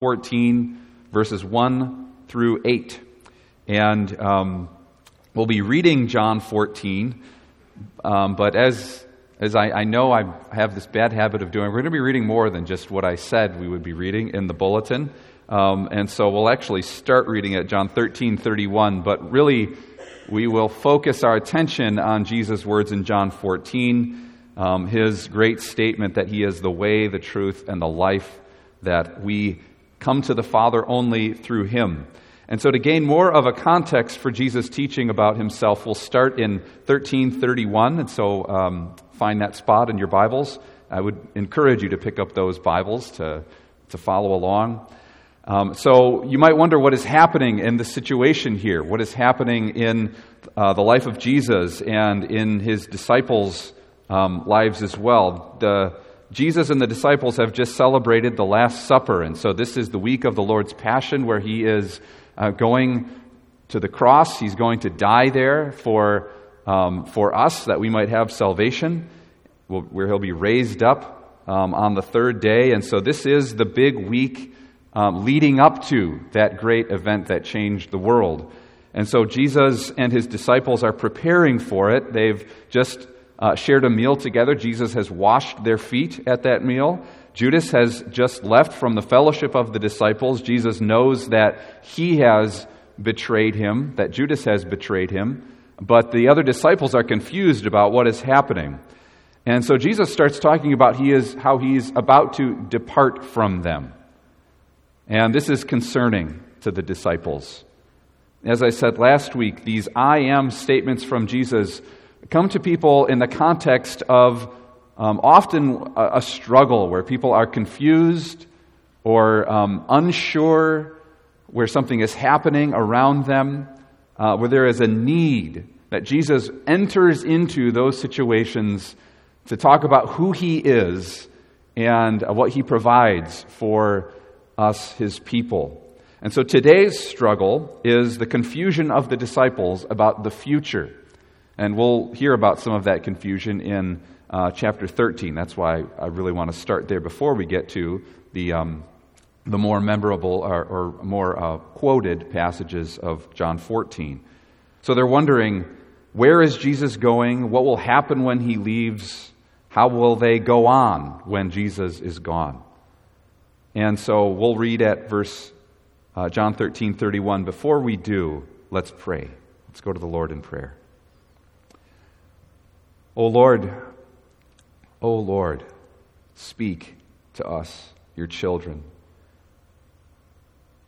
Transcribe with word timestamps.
14, 0.00 0.80
verses 1.12 1.44
1 1.44 2.12
through 2.26 2.62
8. 2.64 2.98
And 3.68 4.18
um, 4.18 4.70
we'll 5.34 5.44
be 5.44 5.60
reading 5.60 6.08
John 6.08 6.40
14, 6.40 7.22
um, 8.02 8.34
but 8.34 8.56
as, 8.56 9.04
as 9.40 9.54
I, 9.54 9.70
I, 9.70 9.84
know 9.84 10.10
I 10.10 10.22
have 10.54 10.74
this 10.74 10.86
bad 10.86 11.12
habit 11.12 11.42
of 11.42 11.50
doing, 11.50 11.66
we're 11.66 11.82
going 11.82 11.84
to 11.84 11.90
be 11.90 12.00
reading 12.00 12.24
more 12.24 12.48
than 12.48 12.64
just 12.64 12.90
what 12.90 13.04
I 13.04 13.16
said 13.16 13.60
we 13.60 13.68
would 13.68 13.82
be 13.82 13.92
reading 13.92 14.30
in 14.32 14.46
the 14.46 14.54
bulletin. 14.54 15.12
Um, 15.50 15.86
and 15.92 16.08
so 16.08 16.30
we'll 16.30 16.48
actually 16.48 16.80
start 16.80 17.26
reading 17.26 17.54
at 17.56 17.66
John 17.66 17.90
13, 17.90 18.38
31, 18.38 19.02
but 19.02 19.30
really 19.30 19.76
we 20.30 20.46
will 20.46 20.70
focus 20.70 21.22
our 21.22 21.36
attention 21.36 21.98
on 21.98 22.24
Jesus' 22.24 22.64
words 22.64 22.90
in 22.90 23.04
John 23.04 23.30
14, 23.30 24.30
um, 24.56 24.86
his 24.86 25.28
great 25.28 25.60
statement 25.60 26.14
that 26.14 26.28
he 26.28 26.42
is 26.42 26.62
the 26.62 26.70
way, 26.70 27.08
the 27.08 27.18
truth, 27.18 27.68
and 27.68 27.82
the 27.82 27.86
life 27.86 28.40
that 28.82 29.22
we 29.22 29.60
come 30.00 30.22
to 30.22 30.34
the 30.34 30.42
Father 30.42 30.86
only 30.88 31.34
through 31.34 31.64
him. 31.64 32.06
And 32.48 32.60
so, 32.60 32.70
to 32.70 32.80
gain 32.80 33.04
more 33.04 33.30
of 33.30 33.46
a 33.46 33.52
context 33.52 34.18
for 34.18 34.32
Jesus' 34.32 34.68
teaching 34.68 35.08
about 35.08 35.36
himself, 35.36 35.86
we'll 35.86 35.94
start 35.94 36.40
in 36.40 36.58
1331. 36.86 38.00
And 38.00 38.10
so, 38.10 38.44
um, 38.48 38.96
find 39.12 39.40
that 39.40 39.54
spot 39.54 39.88
in 39.88 39.98
your 39.98 40.08
Bibles. 40.08 40.58
I 40.90 41.00
would 41.00 41.16
encourage 41.36 41.84
you 41.84 41.90
to 41.90 41.96
pick 41.96 42.18
up 42.18 42.32
those 42.32 42.58
Bibles 42.58 43.12
to, 43.12 43.44
to 43.90 43.98
follow 43.98 44.34
along. 44.34 44.84
Um, 45.44 45.74
so, 45.74 46.24
you 46.24 46.38
might 46.38 46.56
wonder 46.56 46.76
what 46.76 46.92
is 46.92 47.04
happening 47.04 47.60
in 47.60 47.76
the 47.76 47.84
situation 47.84 48.56
here, 48.56 48.82
what 48.82 49.00
is 49.00 49.14
happening 49.14 49.76
in 49.76 50.16
uh, 50.56 50.72
the 50.72 50.82
life 50.82 51.06
of 51.06 51.18
Jesus 51.18 51.80
and 51.80 52.24
in 52.24 52.58
his 52.58 52.86
disciples' 52.88 53.72
um, 54.08 54.42
lives 54.46 54.82
as 54.82 54.98
well. 54.98 55.56
The 55.60 56.00
Jesus 56.32 56.70
and 56.70 56.80
the 56.80 56.86
disciples 56.86 57.38
have 57.38 57.52
just 57.52 57.74
celebrated 57.74 58.36
the 58.36 58.44
Last 58.44 58.86
Supper, 58.86 59.22
and 59.22 59.36
so 59.36 59.52
this 59.52 59.76
is 59.76 59.90
the 59.90 59.98
week 59.98 60.24
of 60.24 60.36
the 60.36 60.42
Lord's 60.42 60.72
Passion 60.72 61.26
where 61.26 61.40
he 61.40 61.64
is 61.64 62.00
uh, 62.38 62.50
going 62.50 63.10
to 63.68 63.80
the 63.80 63.88
cross. 63.88 64.38
He's 64.38 64.54
going 64.54 64.80
to 64.80 64.90
die 64.90 65.30
there 65.30 65.72
for, 65.72 66.30
um, 66.66 67.06
for 67.06 67.36
us 67.36 67.64
that 67.64 67.80
we 67.80 67.90
might 67.90 68.10
have 68.10 68.30
salvation, 68.30 69.08
where 69.66 70.06
he'll 70.06 70.20
be 70.20 70.32
raised 70.32 70.84
up 70.84 71.42
um, 71.48 71.74
on 71.74 71.94
the 71.94 72.02
third 72.02 72.40
day. 72.40 72.72
And 72.72 72.84
so 72.84 73.00
this 73.00 73.26
is 73.26 73.56
the 73.56 73.64
big 73.64 73.96
week 73.96 74.54
um, 74.92 75.24
leading 75.24 75.58
up 75.58 75.84
to 75.86 76.20
that 76.32 76.58
great 76.58 76.90
event 76.90 77.26
that 77.26 77.44
changed 77.44 77.90
the 77.90 77.98
world. 77.98 78.52
And 78.94 79.08
so 79.08 79.24
Jesus 79.24 79.92
and 79.96 80.12
his 80.12 80.26
disciples 80.26 80.82
are 80.82 80.92
preparing 80.92 81.58
for 81.58 81.90
it. 81.90 82.12
They've 82.12 82.52
just 82.70 83.06
uh, 83.40 83.54
shared 83.54 83.84
a 83.84 83.90
meal 83.90 84.16
together. 84.16 84.54
Jesus 84.54 84.92
has 84.92 85.10
washed 85.10 85.64
their 85.64 85.78
feet 85.78 86.28
at 86.28 86.42
that 86.42 86.62
meal. 86.62 87.04
Judas 87.32 87.70
has 87.70 88.02
just 88.10 88.44
left 88.44 88.72
from 88.72 88.94
the 88.94 89.02
fellowship 89.02 89.54
of 89.54 89.72
the 89.72 89.78
disciples. 89.78 90.42
Jesus 90.42 90.80
knows 90.80 91.28
that 91.28 91.58
he 91.82 92.18
has 92.18 92.66
betrayed 93.00 93.54
him, 93.54 93.94
that 93.96 94.10
Judas 94.10 94.44
has 94.44 94.64
betrayed 94.64 95.10
him, 95.10 95.56
but 95.80 96.12
the 96.12 96.28
other 96.28 96.42
disciples 96.42 96.94
are 96.94 97.02
confused 97.02 97.66
about 97.66 97.92
what 97.92 98.06
is 98.06 98.20
happening. 98.20 98.78
And 99.46 99.64
so 99.64 99.78
Jesus 99.78 100.12
starts 100.12 100.38
talking 100.38 100.74
about 100.74 100.96
he 100.96 101.12
is, 101.12 101.34
how 101.34 101.56
he's 101.56 101.90
about 101.96 102.34
to 102.34 102.54
depart 102.68 103.24
from 103.24 103.62
them. 103.62 103.94
And 105.08 105.34
this 105.34 105.48
is 105.48 105.64
concerning 105.64 106.42
to 106.60 106.70
the 106.70 106.82
disciples. 106.82 107.64
As 108.44 108.62
I 108.62 108.68
said 108.68 108.98
last 108.98 109.34
week, 109.34 109.64
these 109.64 109.88
I 109.96 110.18
am 110.18 110.50
statements 110.50 111.04
from 111.04 111.26
Jesus 111.26 111.80
come 112.28 112.48
to 112.50 112.60
people 112.60 113.06
in 113.06 113.18
the 113.18 113.28
context 113.28 114.02
of 114.08 114.54
um, 114.98 115.20
often 115.22 115.92
a, 115.96 116.18
a, 116.18 116.22
struggle 116.22 116.90
where 116.90 117.02
people 117.02 117.32
are 117.32 117.46
confused 117.46 118.44
or 119.02 119.50
um, 119.50 119.84
unsure 119.88 120.98
where 121.46 121.66
something 121.66 122.00
is 122.00 122.12
happening 122.12 122.74
around 122.74 123.24
them, 123.24 123.66
uh, 124.18 124.36
where 124.36 124.48
there 124.48 124.66
is 124.66 124.80
a 124.80 124.86
need 124.86 125.66
that 125.88 126.04
Jesus 126.04 126.50
enters 126.66 127.24
into 127.24 127.72
those 127.72 127.98
situations 127.98 128.94
to 129.46 129.56
talk 129.56 129.84
about 129.84 130.10
who 130.10 130.32
he 130.32 130.58
is 130.58 131.26
and 131.76 132.22
uh, 132.22 132.32
what 132.32 132.52
he 132.52 132.62
provides 132.62 133.44
for 133.48 134.12
us, 134.58 134.92
his 134.92 135.18
people. 135.18 135.82
And 136.20 136.32
so 136.32 136.42
today's 136.42 136.98
struggle 136.98 137.80
is 137.82 138.18
the 138.18 138.26
confusion 138.26 138.90
of 138.90 139.08
the 139.08 139.16
disciples 139.16 139.86
about 139.88 140.22
the 140.22 140.30
future. 140.30 140.94
And 141.60 141.76
we'll 141.76 142.10
hear 142.14 142.32
about 142.32 142.58
some 142.58 142.72
of 142.72 142.84
that 142.84 143.02
confusion 143.02 143.60
in 143.60 144.00
uh, 144.30 144.50
chapter 144.50 144.88
13. 144.88 145.34
That's 145.34 145.58
why 145.58 145.84
I 145.98 146.06
really 146.06 146.32
want 146.32 146.50
to 146.50 146.58
start 146.58 146.88
there 146.88 147.00
before 147.00 147.34
we 147.34 147.44
get 147.44 147.68
to 147.70 148.02
the, 148.32 148.54
um, 148.54 148.82
the 149.44 149.58
more 149.58 149.78
memorable 149.78 150.38
or, 150.38 150.64
or 150.64 151.04
more 151.04 151.38
uh, 151.38 151.58
quoted 151.58 152.30
passages 152.30 152.96
of 152.96 153.34
John 153.34 153.58
14. 153.58 154.24
So 154.80 154.94
they're 154.94 155.06
wondering 155.06 155.66
where 156.14 156.40
is 156.40 156.56
Jesus 156.56 156.96
going? 156.96 157.50
What 157.50 157.66
will 157.66 157.76
happen 157.76 158.22
when 158.22 158.40
he 158.40 158.56
leaves? 158.56 159.30
How 159.68 159.88
will 159.88 160.16
they 160.16 160.38
go 160.38 160.66
on 160.66 161.20
when 161.26 161.50
Jesus 161.50 162.00
is 162.00 162.20
gone? 162.20 162.62
And 163.74 164.00
so 164.00 164.28
we'll 164.28 164.56
read 164.56 164.80
at 164.80 165.10
verse 165.10 165.52
uh, 166.16 166.30
John 166.30 166.54
13 166.54 166.94
31. 166.94 167.44
Before 167.44 167.80
we 167.80 167.98
do, 167.98 168.48
let's 168.70 168.90
pray. 168.90 169.28
Let's 169.68 169.82
go 169.82 169.92
to 169.92 170.00
the 170.00 170.06
Lord 170.06 170.32
in 170.32 170.40
prayer. 170.40 170.79
O 173.20 173.26
Lord, 173.26 173.70
O 175.02 175.14
Lord, 175.16 175.62
speak 176.36 176.96
to 177.34 177.46
us, 177.46 177.90
your 178.16 178.26
children. 178.26 178.82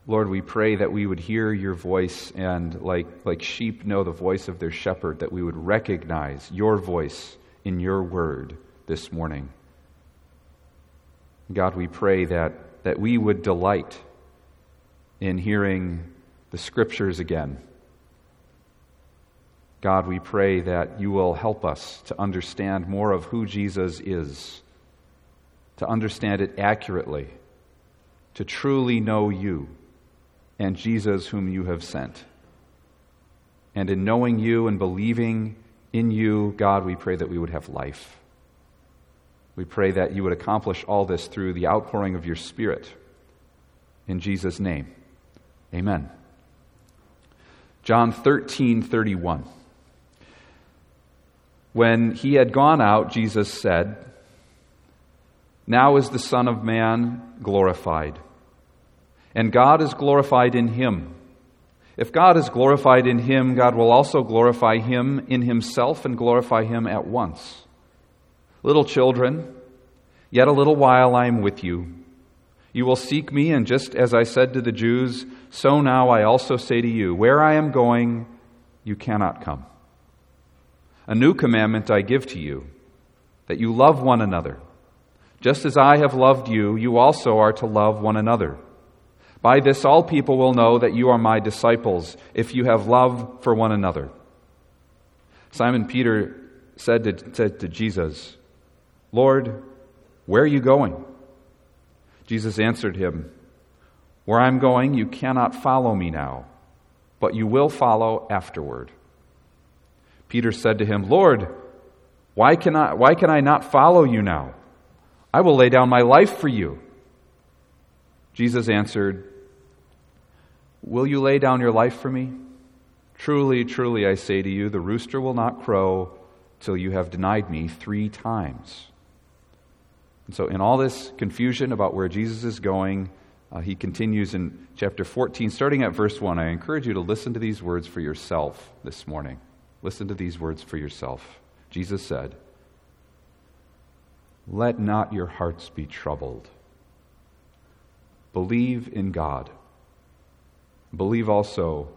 Lord, 0.06 0.30
we 0.30 0.40
pray 0.40 0.76
that 0.76 0.90
we 0.90 1.06
would 1.06 1.20
hear 1.20 1.52
your 1.52 1.74
voice 1.74 2.30
and, 2.34 2.80
like, 2.80 3.06
like 3.26 3.42
sheep 3.42 3.84
know 3.84 4.02
the 4.02 4.12
voice 4.12 4.48
of 4.48 4.58
their 4.58 4.70
shepherd, 4.70 5.18
that 5.18 5.30
we 5.30 5.42
would 5.42 5.58
recognize 5.58 6.50
your 6.50 6.78
voice 6.78 7.36
in 7.66 7.80
your 7.80 8.02
word 8.02 8.56
this 8.86 9.12
morning. 9.12 9.50
God, 11.52 11.76
we 11.76 11.86
pray 11.86 12.24
that, 12.24 12.54
that 12.84 12.98
we 12.98 13.18
would 13.18 13.42
delight 13.42 13.98
in 15.20 15.36
hearing 15.36 16.10
the 16.50 16.56
scriptures 16.56 17.20
again 17.20 17.58
God, 19.82 20.06
we 20.06 20.20
pray 20.20 20.60
that 20.60 21.00
you 21.00 21.10
will 21.10 21.34
help 21.34 21.64
us 21.64 22.00
to 22.06 22.18
understand 22.18 22.86
more 22.86 23.10
of 23.10 23.24
who 23.24 23.44
Jesus 23.44 23.98
is, 23.98 24.62
to 25.78 25.88
understand 25.88 26.40
it 26.40 26.56
accurately, 26.56 27.28
to 28.34 28.44
truly 28.44 29.00
know 29.00 29.28
you 29.28 29.68
and 30.56 30.76
Jesus 30.76 31.26
whom 31.26 31.48
you 31.48 31.64
have 31.64 31.82
sent. 31.82 32.24
And 33.74 33.90
in 33.90 34.04
knowing 34.04 34.38
you 34.38 34.68
and 34.68 34.78
believing 34.78 35.56
in 35.92 36.12
you, 36.12 36.54
God, 36.56 36.84
we 36.84 36.94
pray 36.94 37.16
that 37.16 37.28
we 37.28 37.38
would 37.38 37.50
have 37.50 37.68
life. 37.68 38.20
We 39.56 39.64
pray 39.64 39.90
that 39.90 40.14
you 40.14 40.22
would 40.22 40.32
accomplish 40.32 40.84
all 40.84 41.06
this 41.06 41.26
through 41.26 41.54
the 41.54 41.66
outpouring 41.66 42.14
of 42.14 42.24
your 42.24 42.36
Spirit. 42.36 42.88
In 44.06 44.20
Jesus' 44.20 44.60
name, 44.60 44.94
amen. 45.74 46.08
John 47.82 48.12
13 48.12 48.82
31. 48.82 49.44
When 51.72 52.12
he 52.14 52.34
had 52.34 52.52
gone 52.52 52.80
out, 52.80 53.12
Jesus 53.12 53.52
said, 53.52 53.96
Now 55.66 55.96
is 55.96 56.10
the 56.10 56.18
Son 56.18 56.48
of 56.48 56.62
Man 56.62 57.22
glorified, 57.42 58.18
and 59.34 59.52
God 59.52 59.80
is 59.80 59.94
glorified 59.94 60.54
in 60.54 60.68
him. 60.68 61.14
If 61.96 62.12
God 62.12 62.36
is 62.36 62.48
glorified 62.48 63.06
in 63.06 63.18
him, 63.18 63.54
God 63.54 63.74
will 63.74 63.90
also 63.90 64.22
glorify 64.22 64.78
him 64.78 65.26
in 65.28 65.42
himself 65.42 66.04
and 66.04 66.16
glorify 66.16 66.64
him 66.64 66.86
at 66.86 67.06
once. 67.06 67.66
Little 68.62 68.84
children, 68.84 69.54
yet 70.30 70.48
a 70.48 70.52
little 70.52 70.76
while 70.76 71.14
I 71.14 71.26
am 71.26 71.42
with 71.42 71.62
you. 71.64 71.92
You 72.72 72.86
will 72.86 72.96
seek 72.96 73.32
me, 73.32 73.52
and 73.52 73.66
just 73.66 73.94
as 73.94 74.14
I 74.14 74.22
said 74.22 74.54
to 74.54 74.62
the 74.62 74.72
Jews, 74.72 75.26
so 75.50 75.82
now 75.82 76.08
I 76.08 76.22
also 76.22 76.56
say 76.56 76.80
to 76.80 76.88
you, 76.88 77.14
Where 77.14 77.42
I 77.42 77.54
am 77.54 77.70
going, 77.70 78.26
you 78.84 78.96
cannot 78.96 79.42
come. 79.42 79.66
A 81.12 81.14
new 81.14 81.34
commandment 81.34 81.90
I 81.90 82.00
give 82.00 82.26
to 82.28 82.38
you, 82.38 82.66
that 83.46 83.60
you 83.60 83.74
love 83.74 84.00
one 84.00 84.22
another. 84.22 84.58
Just 85.42 85.66
as 85.66 85.76
I 85.76 85.98
have 85.98 86.14
loved 86.14 86.48
you, 86.48 86.76
you 86.76 86.96
also 86.96 87.36
are 87.36 87.52
to 87.52 87.66
love 87.66 88.00
one 88.00 88.16
another. 88.16 88.56
By 89.42 89.60
this, 89.60 89.84
all 89.84 90.02
people 90.02 90.38
will 90.38 90.54
know 90.54 90.78
that 90.78 90.94
you 90.94 91.10
are 91.10 91.18
my 91.18 91.38
disciples, 91.38 92.16
if 92.32 92.54
you 92.54 92.64
have 92.64 92.86
love 92.86 93.42
for 93.42 93.54
one 93.54 93.72
another. 93.72 94.08
Simon 95.50 95.84
Peter 95.84 96.34
said 96.76 97.04
to, 97.04 97.34
said 97.34 97.60
to 97.60 97.68
Jesus, 97.68 98.38
Lord, 99.12 99.62
where 100.24 100.44
are 100.44 100.46
you 100.46 100.60
going? 100.60 101.04
Jesus 102.24 102.58
answered 102.58 102.96
him, 102.96 103.30
Where 104.24 104.40
I'm 104.40 104.60
going, 104.60 104.94
you 104.94 105.08
cannot 105.08 105.62
follow 105.62 105.94
me 105.94 106.10
now, 106.10 106.46
but 107.20 107.34
you 107.34 107.46
will 107.46 107.68
follow 107.68 108.26
afterward. 108.30 108.90
Peter 110.32 110.50
said 110.50 110.78
to 110.78 110.86
him, 110.86 111.10
Lord, 111.10 111.46
why 112.32 112.56
can, 112.56 112.74
I, 112.74 112.94
why 112.94 113.14
can 113.14 113.28
I 113.28 113.40
not 113.40 113.70
follow 113.70 114.02
you 114.04 114.22
now? 114.22 114.54
I 115.30 115.42
will 115.42 115.56
lay 115.56 115.68
down 115.68 115.90
my 115.90 116.00
life 116.00 116.38
for 116.38 116.48
you. 116.48 116.80
Jesus 118.32 118.70
answered, 118.70 119.30
Will 120.82 121.06
you 121.06 121.20
lay 121.20 121.38
down 121.38 121.60
your 121.60 121.70
life 121.70 122.00
for 122.00 122.10
me? 122.10 122.32
Truly, 123.18 123.66
truly, 123.66 124.06
I 124.06 124.14
say 124.14 124.40
to 124.40 124.48
you, 124.48 124.70
the 124.70 124.80
rooster 124.80 125.20
will 125.20 125.34
not 125.34 125.64
crow 125.64 126.18
till 126.60 126.78
you 126.78 126.92
have 126.92 127.10
denied 127.10 127.50
me 127.50 127.68
three 127.68 128.08
times. 128.08 128.86
And 130.28 130.34
so, 130.34 130.46
in 130.46 130.62
all 130.62 130.78
this 130.78 131.12
confusion 131.18 131.72
about 131.72 131.92
where 131.92 132.08
Jesus 132.08 132.42
is 132.42 132.58
going, 132.58 133.10
uh, 133.52 133.60
he 133.60 133.74
continues 133.74 134.32
in 134.32 134.66
chapter 134.76 135.04
14, 135.04 135.50
starting 135.50 135.82
at 135.82 135.92
verse 135.92 136.22
1. 136.22 136.38
I 136.38 136.48
encourage 136.48 136.86
you 136.86 136.94
to 136.94 137.00
listen 137.00 137.34
to 137.34 137.38
these 137.38 137.62
words 137.62 137.86
for 137.86 138.00
yourself 138.00 138.70
this 138.82 139.06
morning. 139.06 139.38
Listen 139.82 140.08
to 140.08 140.14
these 140.14 140.38
words 140.38 140.62
for 140.62 140.76
yourself. 140.76 141.40
Jesus 141.70 142.04
said, 142.04 142.36
Let 144.46 144.78
not 144.78 145.12
your 145.12 145.26
hearts 145.26 145.68
be 145.68 145.86
troubled. 145.86 146.48
Believe 148.32 148.88
in 148.92 149.10
God. 149.10 149.50
Believe 150.96 151.28
also 151.28 151.88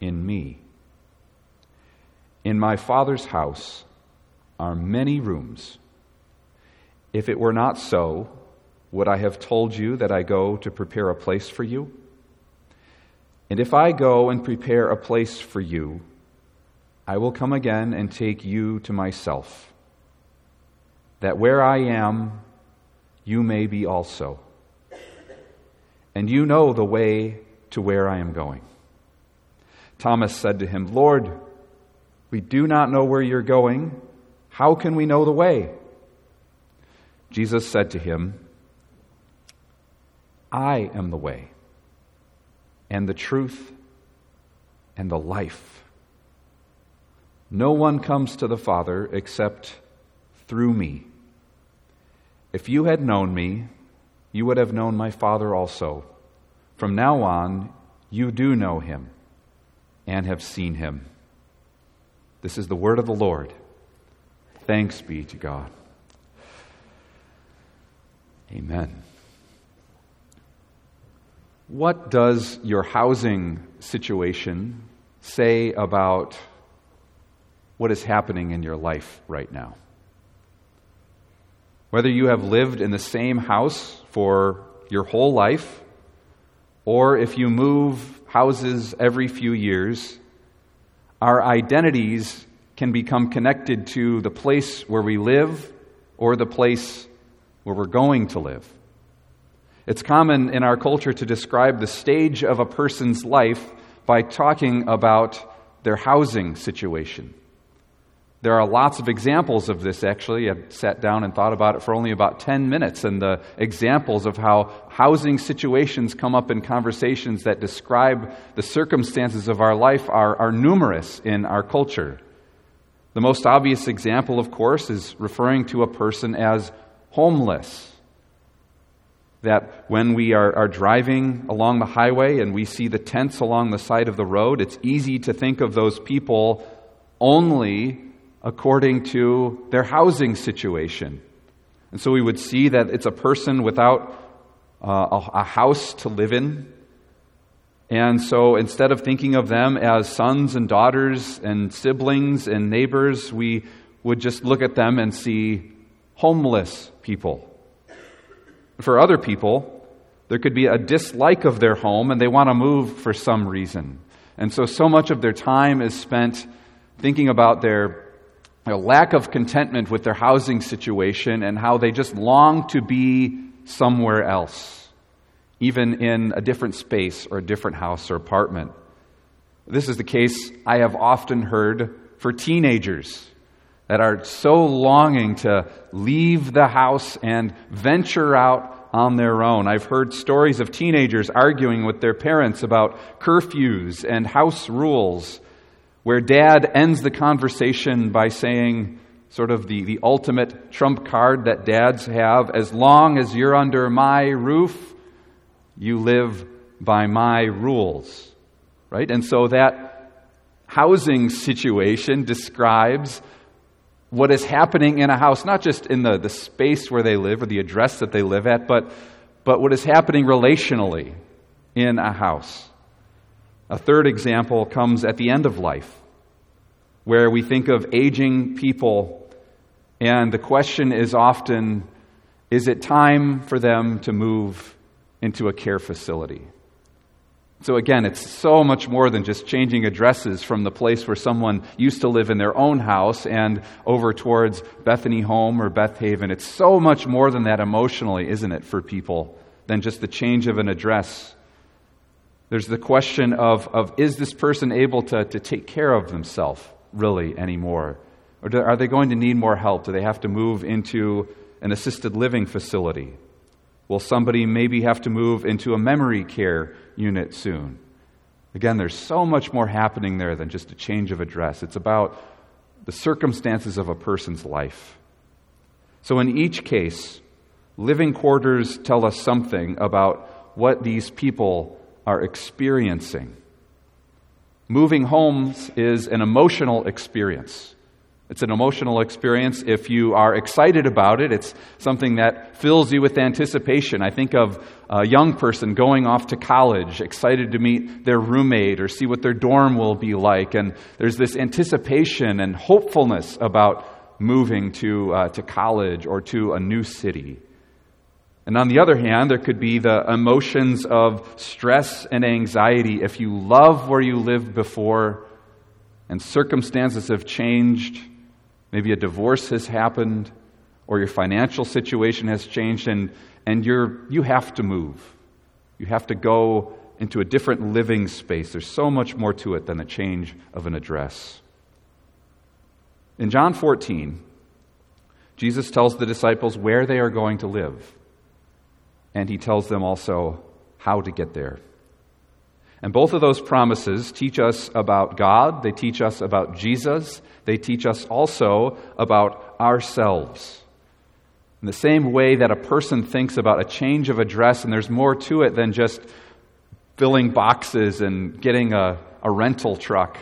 in 0.00 0.24
me. 0.24 0.58
In 2.44 2.58
my 2.58 2.76
Father's 2.76 3.26
house 3.26 3.84
are 4.58 4.74
many 4.74 5.20
rooms. 5.20 5.78
If 7.12 7.28
it 7.28 7.38
were 7.38 7.52
not 7.52 7.78
so, 7.78 8.28
would 8.90 9.08
I 9.08 9.16
have 9.16 9.38
told 9.38 9.74
you 9.74 9.96
that 9.96 10.12
I 10.12 10.22
go 10.22 10.56
to 10.58 10.70
prepare 10.70 11.08
a 11.08 11.14
place 11.14 11.48
for 11.48 11.62
you? 11.62 11.92
And 13.48 13.60
if 13.60 13.74
I 13.74 13.92
go 13.92 14.30
and 14.30 14.44
prepare 14.44 14.88
a 14.88 14.96
place 14.96 15.38
for 15.40 15.60
you, 15.60 16.00
I 17.06 17.16
will 17.16 17.32
come 17.32 17.52
again 17.52 17.92
and 17.92 18.10
take 18.10 18.44
you 18.44 18.80
to 18.80 18.92
myself, 18.92 19.72
that 21.20 21.38
where 21.38 21.62
I 21.62 21.78
am, 21.78 22.40
you 23.24 23.42
may 23.42 23.66
be 23.66 23.86
also. 23.86 24.38
And 26.14 26.28
you 26.28 26.46
know 26.46 26.72
the 26.72 26.84
way 26.84 27.38
to 27.70 27.80
where 27.80 28.08
I 28.08 28.18
am 28.18 28.32
going. 28.32 28.62
Thomas 29.98 30.34
said 30.34 30.58
to 30.60 30.66
him, 30.66 30.94
Lord, 30.94 31.30
we 32.30 32.40
do 32.40 32.66
not 32.66 32.90
know 32.90 33.04
where 33.04 33.22
you're 33.22 33.42
going. 33.42 34.00
How 34.48 34.74
can 34.74 34.94
we 34.94 35.06
know 35.06 35.24
the 35.24 35.32
way? 35.32 35.70
Jesus 37.30 37.66
said 37.66 37.90
to 37.92 37.98
him, 37.98 38.38
I 40.50 40.90
am 40.94 41.10
the 41.10 41.16
way, 41.16 41.48
and 42.90 43.08
the 43.08 43.14
truth, 43.14 43.72
and 44.96 45.10
the 45.10 45.18
life. 45.18 45.81
No 47.54 47.72
one 47.72 47.98
comes 47.98 48.34
to 48.36 48.46
the 48.46 48.56
Father 48.56 49.10
except 49.12 49.74
through 50.48 50.72
me. 50.72 51.04
If 52.50 52.66
you 52.66 52.84
had 52.84 53.02
known 53.02 53.34
me, 53.34 53.68
you 54.32 54.46
would 54.46 54.56
have 54.56 54.72
known 54.72 54.96
my 54.96 55.10
Father 55.10 55.54
also. 55.54 56.02
From 56.78 56.94
now 56.94 57.22
on, 57.22 57.70
you 58.08 58.30
do 58.30 58.56
know 58.56 58.80
him 58.80 59.10
and 60.06 60.24
have 60.24 60.42
seen 60.42 60.76
him. 60.76 61.04
This 62.40 62.56
is 62.56 62.68
the 62.68 62.74
word 62.74 62.98
of 62.98 63.04
the 63.04 63.14
Lord. 63.14 63.52
Thanks 64.66 65.02
be 65.02 65.22
to 65.24 65.36
God. 65.36 65.70
Amen. 68.50 69.02
What 71.68 72.10
does 72.10 72.58
your 72.62 72.82
housing 72.82 73.66
situation 73.78 74.84
say 75.20 75.74
about 75.74 76.34
what 77.82 77.90
is 77.90 78.04
happening 78.04 78.52
in 78.52 78.62
your 78.62 78.76
life 78.76 79.20
right 79.26 79.50
now? 79.50 79.74
Whether 81.90 82.08
you 82.08 82.26
have 82.26 82.44
lived 82.44 82.80
in 82.80 82.92
the 82.92 82.98
same 83.00 83.38
house 83.38 84.00
for 84.10 84.64
your 84.88 85.02
whole 85.02 85.32
life, 85.32 85.80
or 86.84 87.18
if 87.18 87.36
you 87.36 87.50
move 87.50 87.98
houses 88.28 88.94
every 89.00 89.26
few 89.26 89.52
years, 89.52 90.16
our 91.20 91.42
identities 91.42 92.46
can 92.76 92.92
become 92.92 93.30
connected 93.30 93.88
to 93.88 94.20
the 94.20 94.30
place 94.30 94.88
where 94.88 95.02
we 95.02 95.18
live 95.18 95.72
or 96.16 96.36
the 96.36 96.46
place 96.46 97.04
where 97.64 97.74
we're 97.74 97.86
going 97.86 98.28
to 98.28 98.38
live. 98.38 98.64
It's 99.88 100.04
common 100.04 100.54
in 100.54 100.62
our 100.62 100.76
culture 100.76 101.12
to 101.12 101.26
describe 101.26 101.80
the 101.80 101.88
stage 101.88 102.44
of 102.44 102.60
a 102.60 102.64
person's 102.64 103.24
life 103.24 103.72
by 104.06 104.22
talking 104.22 104.88
about 104.88 105.42
their 105.82 105.96
housing 105.96 106.54
situation. 106.54 107.34
There 108.42 108.58
are 108.58 108.66
lots 108.66 108.98
of 108.98 109.08
examples 109.08 109.68
of 109.68 109.82
this, 109.82 110.02
actually. 110.02 110.50
I 110.50 110.54
sat 110.68 111.00
down 111.00 111.22
and 111.22 111.32
thought 111.32 111.52
about 111.52 111.76
it 111.76 111.82
for 111.82 111.94
only 111.94 112.10
about 112.10 112.40
10 112.40 112.68
minutes, 112.68 113.04
and 113.04 113.22
the 113.22 113.40
examples 113.56 114.26
of 114.26 114.36
how 114.36 114.72
housing 114.88 115.38
situations 115.38 116.12
come 116.12 116.34
up 116.34 116.50
in 116.50 116.60
conversations 116.60 117.44
that 117.44 117.60
describe 117.60 118.34
the 118.56 118.62
circumstances 118.62 119.46
of 119.46 119.60
our 119.60 119.76
life 119.76 120.10
are, 120.10 120.36
are 120.36 120.50
numerous 120.50 121.20
in 121.20 121.44
our 121.44 121.62
culture. 121.62 122.18
The 123.14 123.20
most 123.20 123.46
obvious 123.46 123.86
example, 123.86 124.40
of 124.40 124.50
course, 124.50 124.90
is 124.90 125.14
referring 125.20 125.66
to 125.66 125.84
a 125.84 125.86
person 125.86 126.34
as 126.34 126.72
homeless. 127.10 127.92
That 129.42 129.84
when 129.86 130.14
we 130.14 130.32
are, 130.32 130.52
are 130.56 130.68
driving 130.68 131.46
along 131.48 131.78
the 131.78 131.86
highway 131.86 132.40
and 132.40 132.52
we 132.52 132.64
see 132.64 132.88
the 132.88 132.98
tents 132.98 133.38
along 133.38 133.70
the 133.70 133.78
side 133.78 134.08
of 134.08 134.16
the 134.16 134.26
road, 134.26 134.60
it's 134.60 134.78
easy 134.82 135.20
to 135.20 135.32
think 135.32 135.60
of 135.60 135.74
those 135.74 136.00
people 136.00 136.66
only 137.20 138.11
according 138.42 139.04
to 139.04 139.66
their 139.70 139.82
housing 139.82 140.34
situation. 140.34 141.22
And 141.92 142.00
so 142.00 142.10
we 142.10 142.22
would 142.22 142.40
see 142.40 142.70
that 142.70 142.90
it's 142.90 143.06
a 143.06 143.12
person 143.12 143.62
without 143.62 144.18
uh, 144.82 144.88
a, 144.90 145.30
a 145.40 145.44
house 145.44 145.94
to 145.94 146.08
live 146.08 146.32
in. 146.32 146.72
And 147.88 148.20
so 148.20 148.56
instead 148.56 148.90
of 148.90 149.02
thinking 149.02 149.34
of 149.34 149.48
them 149.48 149.76
as 149.76 150.08
sons 150.08 150.56
and 150.56 150.68
daughters 150.68 151.38
and 151.38 151.72
siblings 151.72 152.48
and 152.48 152.70
neighbors, 152.70 153.32
we 153.32 153.64
would 154.02 154.18
just 154.18 154.44
look 154.44 154.62
at 154.62 154.74
them 154.74 154.98
and 154.98 155.14
see 155.14 155.70
homeless 156.14 156.90
people. 157.02 157.48
For 158.80 158.98
other 158.98 159.18
people, 159.18 159.86
there 160.28 160.38
could 160.38 160.54
be 160.54 160.66
a 160.66 160.78
dislike 160.78 161.44
of 161.44 161.60
their 161.60 161.74
home 161.74 162.10
and 162.10 162.20
they 162.20 162.28
want 162.28 162.48
to 162.48 162.54
move 162.54 162.96
for 162.96 163.12
some 163.12 163.46
reason. 163.46 164.00
And 164.38 164.52
so, 164.52 164.64
so 164.64 164.88
much 164.88 165.10
of 165.10 165.20
their 165.20 165.34
time 165.34 165.82
is 165.82 165.98
spent 165.98 166.46
thinking 166.98 167.28
about 167.28 167.60
their 167.60 168.01
a 168.66 168.76
lack 168.76 169.12
of 169.12 169.30
contentment 169.30 169.90
with 169.90 170.04
their 170.04 170.14
housing 170.14 170.60
situation 170.60 171.42
and 171.42 171.58
how 171.58 171.78
they 171.78 171.90
just 171.90 172.14
long 172.14 172.68
to 172.68 172.80
be 172.80 173.38
somewhere 173.64 174.22
else, 174.22 174.88
even 175.58 176.02
in 176.02 176.32
a 176.36 176.40
different 176.40 176.74
space 176.74 177.26
or 177.26 177.38
a 177.38 177.42
different 177.42 177.76
house 177.76 178.10
or 178.10 178.14
apartment. 178.14 178.72
This 179.66 179.88
is 179.88 179.96
the 179.96 180.04
case 180.04 180.50
I 180.66 180.78
have 180.78 180.94
often 180.94 181.42
heard 181.42 181.98
for 182.18 182.32
teenagers 182.32 183.26
that 183.88 184.00
are 184.00 184.24
so 184.24 184.64
longing 184.64 185.34
to 185.36 185.68
leave 185.92 186.52
the 186.52 186.68
house 186.68 187.16
and 187.22 187.54
venture 187.70 188.36
out 188.36 188.88
on 188.92 189.16
their 189.16 189.42
own. 189.42 189.66
I've 189.66 189.84
heard 189.84 190.12
stories 190.12 190.60
of 190.60 190.70
teenagers 190.70 191.30
arguing 191.30 191.84
with 191.84 192.00
their 192.00 192.14
parents 192.14 192.62
about 192.62 193.20
curfews 193.20 194.04
and 194.08 194.26
house 194.26 194.68
rules 194.68 195.40
where 196.02 196.20
dad 196.20 196.70
ends 196.74 197.02
the 197.02 197.10
conversation 197.10 198.10
by 198.10 198.28
saying, 198.28 198.98
sort 199.30 199.50
of 199.50 199.66
the, 199.66 199.84
the 199.84 199.98
ultimate 200.02 200.70
trump 200.72 201.06
card 201.06 201.46
that 201.46 201.64
dads 201.64 202.06
have 202.06 202.50
as 202.54 202.72
long 202.72 203.18
as 203.18 203.34
you're 203.34 203.54
under 203.54 203.88
my 203.88 204.24
roof, 204.24 204.94
you 205.78 205.98
live 205.98 206.46
by 206.80 207.06
my 207.06 207.42
rules. 207.42 208.30
Right? 208.90 209.10
And 209.10 209.24
so 209.24 209.48
that 209.48 210.10
housing 210.66 211.30
situation 211.30 212.24
describes 212.24 213.22
what 214.10 214.30
is 214.30 214.44
happening 214.44 214.98
in 214.98 215.08
a 215.08 215.16
house, 215.16 215.44
not 215.46 215.62
just 215.62 215.86
in 215.86 216.02
the, 216.02 216.18
the 216.18 216.28
space 216.28 216.90
where 216.90 217.02
they 217.02 217.16
live 217.16 217.42
or 217.42 217.46
the 217.46 217.58
address 217.58 218.00
that 218.00 218.12
they 218.12 218.20
live 218.20 218.46
at, 218.46 218.68
but, 218.68 218.92
but 219.44 219.60
what 219.60 219.72
is 219.72 219.82
happening 219.82 220.26
relationally 220.26 221.14
in 221.74 221.98
a 221.98 222.12
house. 222.12 222.68
A 223.72 223.78
third 223.78 224.06
example 224.06 224.66
comes 224.66 225.02
at 225.02 225.16
the 225.16 225.30
end 225.30 225.46
of 225.46 225.58
life, 225.58 225.90
where 227.04 227.30
we 227.30 227.40
think 227.40 227.68
of 227.68 227.86
aging 227.94 228.56
people, 228.56 229.26
and 229.98 230.30
the 230.30 230.38
question 230.38 230.92
is 230.92 231.14
often 231.14 231.84
is 232.50 232.68
it 232.68 232.82
time 232.82 233.40
for 233.40 233.58
them 233.58 233.98
to 234.00 234.12
move 234.12 234.76
into 235.22 235.48
a 235.48 235.54
care 235.54 235.78
facility? 235.78 236.42
So, 237.62 237.76
again, 237.76 238.04
it's 238.04 238.20
so 238.20 238.62
much 238.62 238.88
more 238.88 239.08
than 239.08 239.24
just 239.24 239.46
changing 239.46 239.86
addresses 239.86 240.42
from 240.42 240.64
the 240.64 240.70
place 240.70 241.06
where 241.06 241.16
someone 241.16 241.62
used 241.78 242.02
to 242.02 242.08
live 242.08 242.28
in 242.28 242.36
their 242.36 242.54
own 242.54 242.78
house 242.78 243.24
and 243.24 243.62
over 243.86 244.12
towards 244.12 244.62
Bethany 244.84 245.22
Home 245.22 245.62
or 245.62 245.70
Beth 245.70 245.96
Haven. 245.96 246.30
It's 246.30 246.44
so 246.44 246.78
much 246.78 247.06
more 247.06 247.30
than 247.30 247.44
that 247.44 247.58
emotionally, 247.58 248.28
isn't 248.28 248.52
it, 248.52 248.64
for 248.64 248.82
people, 248.82 249.34
than 249.66 249.80
just 249.80 250.02
the 250.02 250.08
change 250.08 250.46
of 250.46 250.58
an 250.58 250.68
address 250.68 251.34
there's 252.52 252.66
the 252.66 252.76
question 252.76 253.32
of, 253.32 253.66
of 253.68 253.94
is 253.96 254.16
this 254.16 254.34
person 254.34 254.72
able 254.72 255.00
to, 255.04 255.24
to 255.24 255.40
take 255.40 255.66
care 255.66 255.90
of 255.90 256.10
themselves 256.10 256.62
really 256.92 257.34
anymore? 257.38 257.96
Or 258.42 258.50
do, 258.50 258.58
are 258.60 258.76
they 258.76 258.88
going 258.88 259.08
to 259.08 259.14
need 259.14 259.38
more 259.38 259.56
help? 259.56 259.84
Do 259.84 259.92
they 259.92 260.02
have 260.02 260.20
to 260.20 260.28
move 260.28 260.62
into 260.62 261.34
an 261.62 261.72
assisted 261.72 262.14
living 262.14 262.44
facility? 262.44 263.14
Will 263.88 264.00
somebody 264.00 264.44
maybe 264.44 264.82
have 264.82 265.00
to 265.00 265.08
move 265.08 265.46
into 265.46 265.72
a 265.72 265.78
memory 265.78 266.26
care 266.26 266.74
unit 266.94 267.32
soon? 267.32 267.78
Again, 268.54 268.76
there's 268.76 268.98
so 268.98 269.24
much 269.24 269.54
more 269.54 269.66
happening 269.66 270.18
there 270.18 270.36
than 270.36 270.50
just 270.50 270.70
a 270.72 270.74
change 270.74 271.10
of 271.10 271.22
address. 271.22 271.62
It's 271.62 271.76
about 271.76 272.22
the 272.84 272.92
circumstances 272.92 273.78
of 273.78 273.88
a 273.88 273.94
person's 273.94 274.44
life. 274.44 274.98
So, 276.02 276.18
in 276.18 276.36
each 276.36 276.64
case, 276.64 277.18
living 277.78 278.12
quarters 278.12 278.76
tell 278.76 279.06
us 279.06 279.18
something 279.18 279.78
about 279.78 280.28
what 280.54 280.82
these 280.82 281.08
people 281.08 281.78
are 282.06 282.22
experiencing. 282.22 283.36
Moving 284.68 285.04
homes 285.04 285.70
is 285.76 286.08
an 286.08 286.22
emotional 286.22 286.86
experience. 286.86 287.74
It's 288.30 288.42
an 288.42 288.50
emotional 288.50 289.02
experience 289.02 289.62
if 289.66 289.90
you 289.90 290.14
are 290.14 290.34
excited 290.34 290.86
about 290.86 291.20
it. 291.20 291.32
It's 291.32 291.54
something 291.76 292.16
that 292.16 292.56
fills 292.56 292.90
you 292.90 293.02
with 293.02 293.18
anticipation. 293.18 294.00
I 294.00 294.08
think 294.08 294.34
of 294.34 294.66
a 294.88 295.06
young 295.06 295.34
person 295.34 295.74
going 295.74 296.06
off 296.06 296.28
to 296.28 296.36
college, 296.38 297.02
excited 297.02 297.52
to 297.52 297.58
meet 297.58 298.06
their 298.06 298.18
roommate 298.18 298.80
or 298.80 298.88
see 298.88 299.04
what 299.04 299.20
their 299.20 299.34
dorm 299.34 299.76
will 299.76 299.96
be 299.96 300.14
like. 300.14 300.54
And 300.54 300.74
there's 300.96 301.18
this 301.18 301.36
anticipation 301.36 302.40
and 302.40 302.56
hopefulness 302.56 303.36
about 303.38 304.18
moving 304.18 304.72
to, 304.72 305.12
uh, 305.12 305.28
to 305.28 305.42
college 305.42 306.06
or 306.06 306.22
to 306.22 306.54
a 306.54 306.60
new 306.60 306.84
city. 306.84 307.38
And 308.46 308.56
on 308.56 308.68
the 308.68 308.80
other 308.80 308.96
hand, 308.96 309.30
there 309.30 309.38
could 309.38 309.60
be 309.60 309.78
the 309.78 310.04
emotions 310.10 310.84
of 310.84 311.34
stress 311.36 312.06
and 312.06 312.24
anxiety 312.24 313.02
if 313.02 313.20
you 313.20 313.38
love 313.38 313.88
where 313.88 314.00
you 314.00 314.16
lived 314.16 314.54
before 314.54 315.26
and 316.08 316.20
circumstances 316.20 317.08
have 317.08 317.24
changed. 317.24 318.00
Maybe 318.72 318.92
a 318.92 318.96
divorce 318.96 319.50
has 319.50 319.66
happened 319.66 320.30
or 320.88 320.98
your 320.98 321.08
financial 321.08 321.64
situation 321.64 322.28
has 322.28 322.44
changed 322.46 322.88
and, 322.88 323.12
and 323.46 323.64
you're, 323.64 324.10
you 324.10 324.22
have 324.22 324.52
to 324.54 324.64
move. 324.64 325.00
You 325.78 325.86
have 325.86 326.08
to 326.08 326.16
go 326.16 326.74
into 326.98 327.20
a 327.20 327.24
different 327.24 327.72
living 327.72 328.08
space. 328.08 328.52
There's 328.52 328.66
so 328.66 328.90
much 328.90 329.14
more 329.14 329.32
to 329.34 329.54
it 329.54 329.66
than 329.66 329.80
a 329.80 329.84
change 329.84 330.34
of 330.52 330.66
an 330.66 330.74
address. 330.74 331.40
In 333.18 333.30
John 333.30 333.54
14, 333.54 334.20
Jesus 335.36 335.70
tells 335.70 335.96
the 335.96 336.06
disciples 336.06 336.58
where 336.58 336.86
they 336.86 336.98
are 336.98 337.10
going 337.10 337.38
to 337.38 337.46
live 337.46 337.94
and 339.14 339.28
he 339.28 339.38
tells 339.38 339.68
them 339.68 339.82
also 339.82 340.42
how 340.78 341.00
to 341.00 341.10
get 341.10 341.34
there. 341.34 341.58
And 342.82 342.92
both 342.92 343.12
of 343.12 343.20
those 343.20 343.40
promises 343.40 344.10
teach 344.10 344.40
us 344.40 344.68
about 344.74 345.16
God, 345.16 345.62
they 345.62 345.70
teach 345.70 346.02
us 346.02 346.20
about 346.20 346.56
Jesus, 346.56 347.22
they 347.44 347.56
teach 347.56 347.86
us 347.86 348.04
also 348.06 348.76
about 348.98 349.56
ourselves. 349.60 350.60
In 351.60 351.66
the 351.66 351.72
same 351.72 352.12
way 352.12 352.36
that 352.36 352.50
a 352.50 352.56
person 352.56 353.04
thinks 353.04 353.36
about 353.36 353.60
a 353.60 353.64
change 353.64 354.08
of 354.08 354.18
address, 354.18 354.64
and 354.64 354.72
there's 354.72 354.90
more 354.90 355.14
to 355.14 355.42
it 355.42 355.54
than 355.54 355.72
just 355.72 356.00
filling 356.96 357.30
boxes 357.30 358.00
and 358.00 358.40
getting 358.40 358.72
a, 358.72 358.98
a 359.22 359.30
rental 359.30 359.76
truck. 359.76 360.18